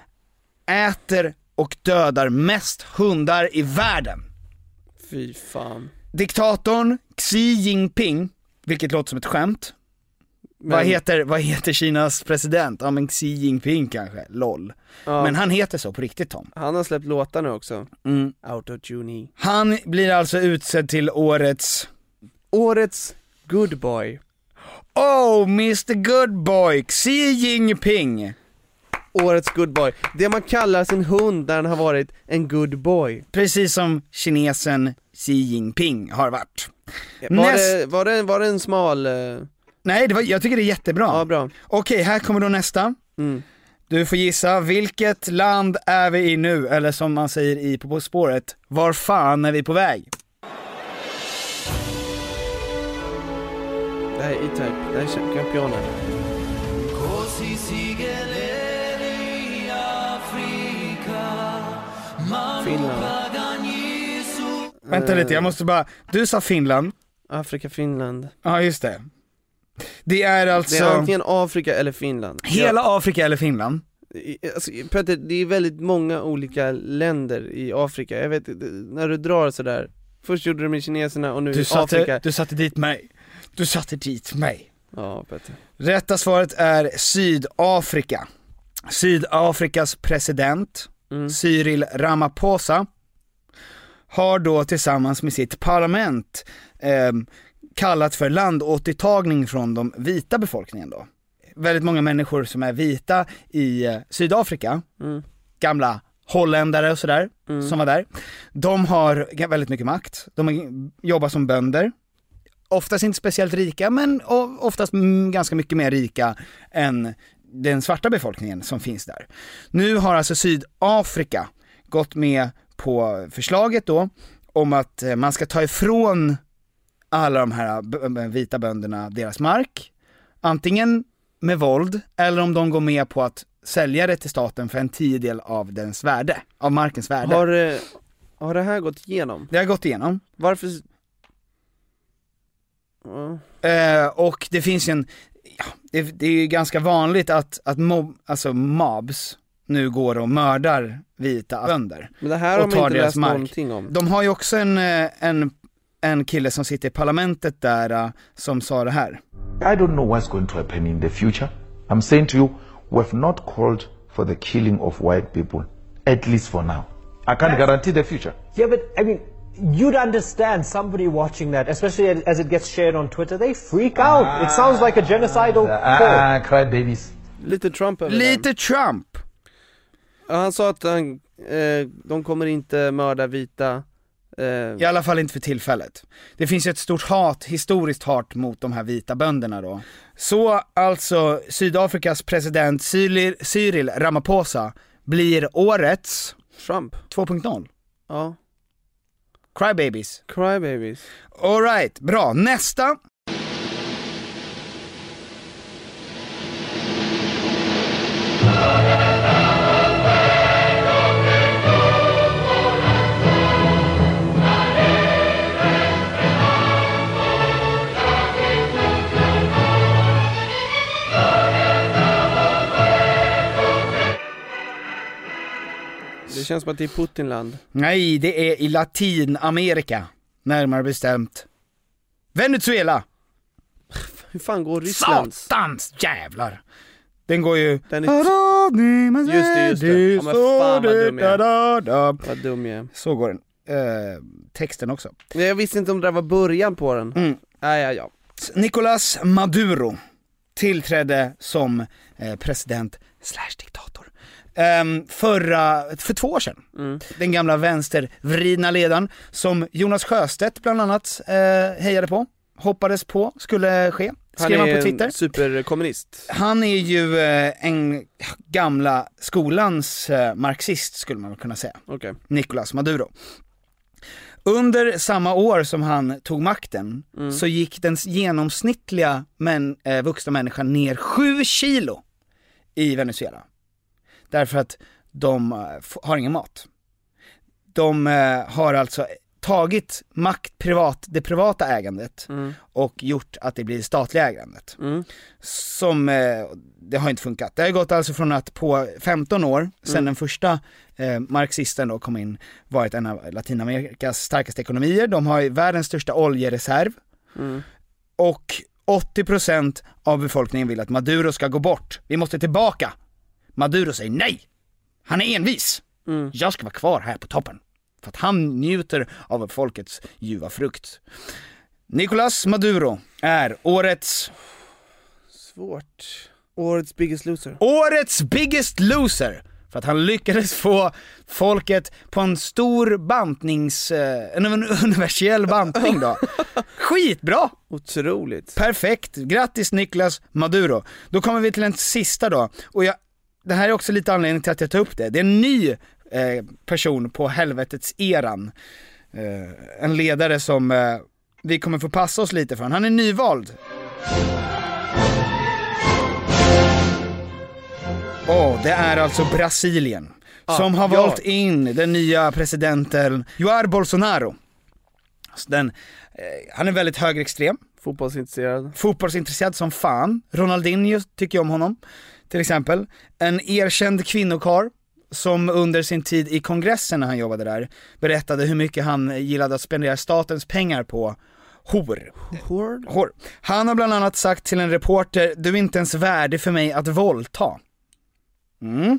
[0.66, 4.20] äter och dödar mest hundar i världen.
[5.11, 5.91] Fy fan.
[6.13, 8.29] Diktatorn Xi Jinping,
[8.67, 9.75] vilket låter som ett skämt.
[10.63, 12.81] Men- Vad, heter, vad heter Kinas president?
[12.83, 14.73] Ja men Xi Jinping kanske, LOL.
[15.05, 15.23] Ja.
[15.23, 16.51] Men han heter så på riktigt Tom.
[16.55, 17.87] Han har släppt låtar nu också.
[18.05, 18.33] Mm.
[18.41, 21.89] Autotune Han blir alltså utsedd till årets...
[22.51, 23.15] Årets
[23.47, 24.21] good boy.
[24.95, 28.33] Oh, Mr Good Boy, Xi Jinping!
[29.13, 29.93] Årets good boy.
[30.19, 33.25] Det man kallar sin hund när han har varit en good boy.
[33.33, 36.68] Precis som kinesen Xi Jinping har varit.
[37.31, 39.07] Var, Näst- det, var, det, var det en smal...
[39.07, 39.12] eh,
[39.83, 41.05] Nej, det var, jag tycker det är jättebra.
[41.07, 41.51] Ja, bra.
[41.66, 42.95] Okej, här kommer då nästa.
[43.18, 43.43] Mm.
[43.89, 46.68] Du får gissa, vilket land är vi i nu?
[46.68, 50.09] Eller som man säger i På På spåret, var fan är vi på väg?
[54.16, 55.83] Det här är E-Type, det här är Championen.
[62.64, 63.20] Finland.
[64.91, 66.93] Vänta lite, jag måste bara, du sa Finland.
[67.28, 68.28] Afrika, Finland.
[68.43, 69.03] Ja, just det.
[70.05, 72.41] Det är alltså Det är antingen Afrika eller Finland.
[72.45, 73.80] hela Afrika eller Finland.
[74.55, 78.43] Alltså, Petter, det är väldigt många olika länder i Afrika, jag vet
[78.93, 79.91] när du drar sådär
[80.22, 81.74] Först gjorde du med kineserna och nu Du Afrika
[82.14, 83.09] satte, du satte dit mig.
[83.57, 84.72] Du satte dit mig.
[84.97, 88.28] Ja Petter Rätta svaret är Sydafrika.
[88.91, 91.30] Sydafrikas president, Mm.
[91.30, 92.86] Cyril Ramaphosa,
[94.11, 96.45] har då tillsammans med sitt parlament
[96.79, 97.13] eh,
[97.75, 101.07] kallat för landåtertagning från de vita befolkningen då.
[101.57, 105.23] Väldigt många människor som är vita i eh, Sydafrika, Mm.
[105.61, 107.69] gamla holländare och sådär, Mm.
[107.69, 108.05] som var där.
[108.53, 111.93] De har väldigt mycket makt, de jobbar som bönder,
[112.69, 114.21] oftast inte speciellt rika, men
[114.61, 114.93] oftast
[115.33, 116.35] ganska mycket mer rika
[116.71, 117.15] än
[117.53, 119.27] den svarta befolkningen som finns där.
[119.71, 121.49] Nu har alltså Sydafrika
[121.89, 122.51] gått med
[122.83, 124.09] på förslaget då
[124.53, 126.37] om att eh, man ska ta ifrån
[127.09, 129.93] alla de här b- vita bönderna deras mark,
[130.41, 131.05] antingen
[131.41, 134.89] med våld eller om de går med på att sälja det till staten för en
[134.89, 137.35] tiondel av dens värde, av markens värde.
[137.35, 137.76] Har, eh,
[138.37, 139.49] har det här gått igenom?
[139.51, 140.20] Det har gått igenom.
[140.37, 140.68] Varför
[143.05, 143.39] Ja.
[143.68, 145.07] Eh, och det finns ju en,
[145.59, 149.39] ja, det, det är ju ganska vanligt att, att mob, alltså mobs
[149.71, 152.11] nu går och mördar vita bönder.
[152.21, 153.33] Men det här och har man tar inte läst mark.
[153.33, 155.51] någonting om De har ju också en, eh, en,
[156.01, 159.21] en kille som sitter i parlamentet där eh, som sa det här.
[159.61, 161.49] I don't know what's going to happen in the future.
[161.89, 162.49] I'm saying to you,
[162.91, 165.61] we've not called for the killing of white people,
[166.07, 166.83] at least for now.
[167.27, 168.33] I can't guarantee the future.
[168.57, 169.21] Yeah, but I mean,
[169.75, 174.43] you'd understand somebody watching that, especially as- it gets shared on Twitter, they freak out.
[174.43, 175.66] it sounds like a genocidal
[175.99, 176.09] call.
[176.18, 177.12] Ah, cry babies.
[177.45, 179.07] Lite Trump över Lite Trump!
[180.31, 183.83] Ja, han sa att han, eh, de kommer inte mörda vita
[184.39, 184.45] eh,
[184.78, 186.05] I alla fall inte för tillfället.
[186.37, 189.81] Det finns ju ett stort hat, historiskt hat mot de här vita bönderna då.
[190.16, 194.72] Så alltså Sydafrikas president Cyril, Cyril Ramaphosa
[195.05, 197.68] blir årets Trump 2.0.
[198.09, 198.35] Ja.
[199.55, 200.22] Crybabies.
[200.28, 201.01] Crybabies.
[201.43, 202.33] Alright, bra.
[202.33, 202.97] Nästa.
[226.41, 227.59] Det känns som att det är Putinland.
[227.72, 230.07] Nej, det är i Latinamerika.
[230.43, 231.47] Närmare bestämt
[232.32, 233.05] Venezuela.
[234.30, 235.38] Hur fan går Rysslands?
[235.38, 236.62] Satans jävlar.
[237.26, 237.80] Den går ju...
[237.88, 238.14] Den är...
[239.34, 240.14] Just det, just det.
[240.14, 242.26] Ja, men fan vad dum jag är.
[242.26, 242.88] Vad dum jag är.
[242.95, 243.41] Så går den.
[243.76, 244.22] Eh,
[244.53, 245.09] texten också.
[245.34, 247.12] Jag visste inte om det där var början på den.
[247.12, 247.36] Mm.
[247.61, 248.11] Ja, ja, ja.
[248.55, 249.97] Nicolas Maduro
[250.55, 251.86] tillträdde som
[252.16, 254.10] eh, president slash diktator.
[254.55, 256.57] Ehm, förra, för två år sedan.
[256.78, 257.01] Mm.
[257.18, 262.26] Den gamla vänstervridna ledaren som Jonas Sjöstedt bland annat eh, hejade på,
[262.57, 264.12] hoppades på skulle ske.
[264.38, 265.11] Han Skrev han är på Twitter.
[265.11, 266.26] superkommunist.
[266.28, 268.05] Han är ju eh, en
[268.46, 271.76] gamla skolans eh, marxist skulle man kunna säga.
[271.86, 272.14] Okej.
[272.28, 273.11] Nicolas Maduro.
[274.42, 277.32] Under samma år som han tog makten Mm.
[277.32, 282.03] så gick den genomsnittliga män, eh, vuxna människan ner 7 kilo
[282.74, 283.44] i Venezuela.
[284.31, 284.76] Därför att
[285.11, 285.59] de eh,
[286.03, 286.66] har ingen mat.
[287.72, 289.07] De eh, har alltså
[289.41, 292.55] tagit makt, privat, det privata ägandet Mm.
[292.72, 294.76] och gjort att det blir statliga ägandet.
[294.81, 295.05] Mm.
[295.43, 296.16] Som, eh,
[296.81, 297.57] det har inte funkat.
[297.57, 300.05] Det har gått alltså från att på 15 år, sen Mm.
[300.05, 300.61] den första
[300.97, 305.07] eh, marxisten då kom in, varit en av Latinamerikas starkaste ekonomier.
[305.07, 306.93] De har världens största oljereserv
[307.37, 307.62] Mm.
[308.16, 308.55] och
[308.87, 312.01] 80% av befolkningen vill att Maduro ska gå bort.
[312.07, 312.93] Vi måste tillbaka.
[313.55, 314.40] Maduro säger nej.
[315.07, 315.82] Han är envis.
[316.07, 316.30] Mm.
[316.34, 317.59] Jag ska vara kvar här på toppen.
[318.03, 321.01] För att han njuter av folkets ljuva frukt.
[321.86, 324.30] Nicolas Maduro är årets
[325.30, 326.28] Svårt.
[326.57, 327.57] Årets biggest loser.
[327.61, 329.42] Årets biggest loser!
[329.72, 330.90] För att han lyckades få
[331.26, 336.18] folket på en stor bantnings, eh, en un- universell bantning då.
[336.76, 337.51] Skitbra!
[337.68, 338.55] Otroligt.
[338.55, 340.84] Perfekt, grattis Niklas Maduro.
[341.09, 342.94] Då kommer vi till en sista då, och jag,
[343.43, 345.11] det här är också lite anledning till att jag tar upp det.
[345.11, 345.70] Det är en ny
[346.11, 348.51] eh, person på helvetets eran.
[349.12, 350.99] Eh, en ledare som eh,
[351.43, 352.64] vi kommer få passa oss lite för.
[352.64, 353.55] Han är nyvald.
[358.28, 360.12] Åh, det är alltså Brasilien.
[360.45, 361.03] Ah, som har ja.
[361.03, 364.34] valt in den nya presidenten Jair Bolsonaro.
[365.34, 365.68] Så Den,
[366.14, 367.59] eh, han är väldigt högerextrem.
[367.80, 368.72] Fotbollsintresserad.
[368.76, 370.22] Fotbollsintresserad som fan.
[370.30, 371.76] Ronaldinho tycker jag om honom,
[372.31, 372.87] till exempel.
[373.18, 374.70] En erkänd kvinnokar
[375.11, 377.68] som under sin tid i kongressen när han jobbade där
[378.01, 381.16] berättade hur mycket han gillade att spendera statens pengar på
[381.64, 382.12] hor.
[382.43, 382.87] Hord?
[382.89, 383.12] Hor.
[383.41, 386.72] Han har bland annat sagt till en reporter, du är inte ens värdig för mig
[386.72, 387.61] att våldta.
[388.62, 388.99] Mm.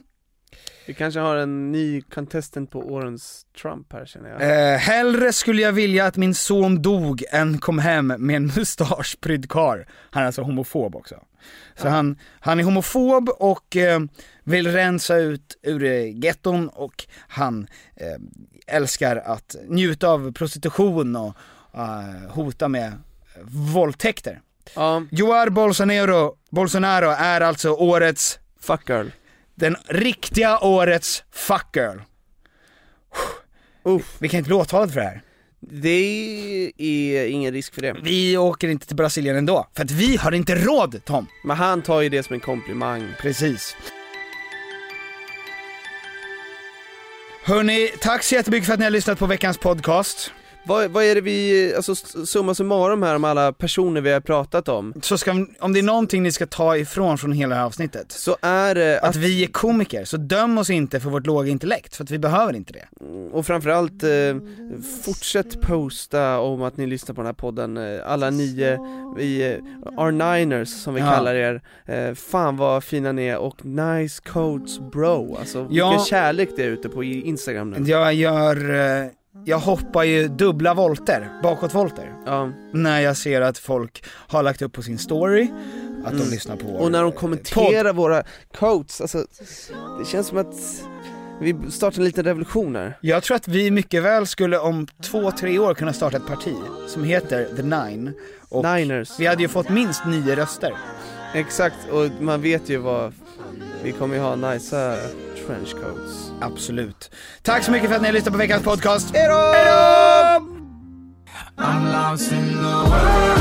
[0.86, 4.72] Vi kanske har en ny contestant på årens Trump här känner jag.
[4.74, 9.50] Eh, hellre skulle jag vilja att min son dog än kom hem med en mustaschprydd
[9.50, 9.80] karl.
[10.12, 11.16] Han är alltså homofob också.
[11.76, 14.00] Så han, han är homofob och eh,
[14.44, 21.36] vill rensa ut ur eh, getton och han eh, älskar att njuta av prostitution och
[21.74, 22.94] eh, hota med
[23.74, 24.42] våldtäkter.
[24.76, 25.04] Ja.
[25.12, 29.08] Joar Bolsonaro, Bolsonaro är alltså årets Fuck girl.
[29.62, 31.98] Den riktiga årets fuck girl.
[34.20, 35.22] Vi kan inte bli åtalade för det här.
[35.60, 37.96] Det är ingen risk för det.
[38.04, 41.28] Vi åker inte till Brasilien ändå, för att vi har inte råd Tom.
[41.44, 43.14] Men han tar ju det som en komplimang.
[43.20, 43.76] Precis.
[47.44, 50.32] Hörni, tack så jättemycket för att ni har lyssnat på veckans podcast.
[50.64, 54.70] Vad, vad är det vi, alltså summa summarum här om alla personer vi har pratat
[54.70, 54.94] om?
[55.02, 58.12] Så ska, om det är någonting ni ska ta ifrån från hela det här avsnittet,
[58.12, 61.96] så är det att, vi är komiker, så döm oss inte för vårt låga intellekt,
[61.96, 63.06] för att vi behöver inte det.
[63.32, 64.10] Och framförallt, eh,
[65.04, 68.80] fortsätt posta om att ni lyssnar på den här podden, eh, alla nio,
[69.18, 69.58] vi, eh,
[69.98, 71.08] R9ers som vi Ja.
[71.12, 75.90] kallar er, eh, fan vad fina ni är och nice codes bro, alltså Ja.
[75.90, 77.90] vilken kärlek det är ute på Instagram nu.
[77.92, 78.70] Jag gör,
[79.02, 79.08] eh,
[79.46, 82.14] jag hoppar ju dubbla volter, bakåtvolter.
[82.26, 82.52] Ja.
[82.74, 85.44] När jag ser att folk har lagt upp på sin story,
[86.06, 86.30] att de Mm.
[86.30, 89.26] lyssnar på vår Och när de eh, kommenterar våra quotes, alltså
[90.00, 90.56] det känns som att
[91.42, 92.98] vi startar en liten revolution här.
[93.02, 96.56] Jag tror att vi mycket väl skulle om två, tre år kunna starta ett parti
[96.88, 98.14] som heter The Nine.
[98.50, 99.20] Och Niners.
[99.20, 100.74] vi hade ju fått minst nio röster.
[101.36, 103.14] Exakt, och man vet ju vad,
[103.84, 104.98] vi kommer ju ha nice
[105.48, 106.32] trenchcoats.
[106.42, 107.12] Absolut.
[107.42, 109.16] Tack så mycket för att ni har lyssnat på veckans podcast.
[109.16, 109.34] Hejdå!
[111.58, 113.41] I'm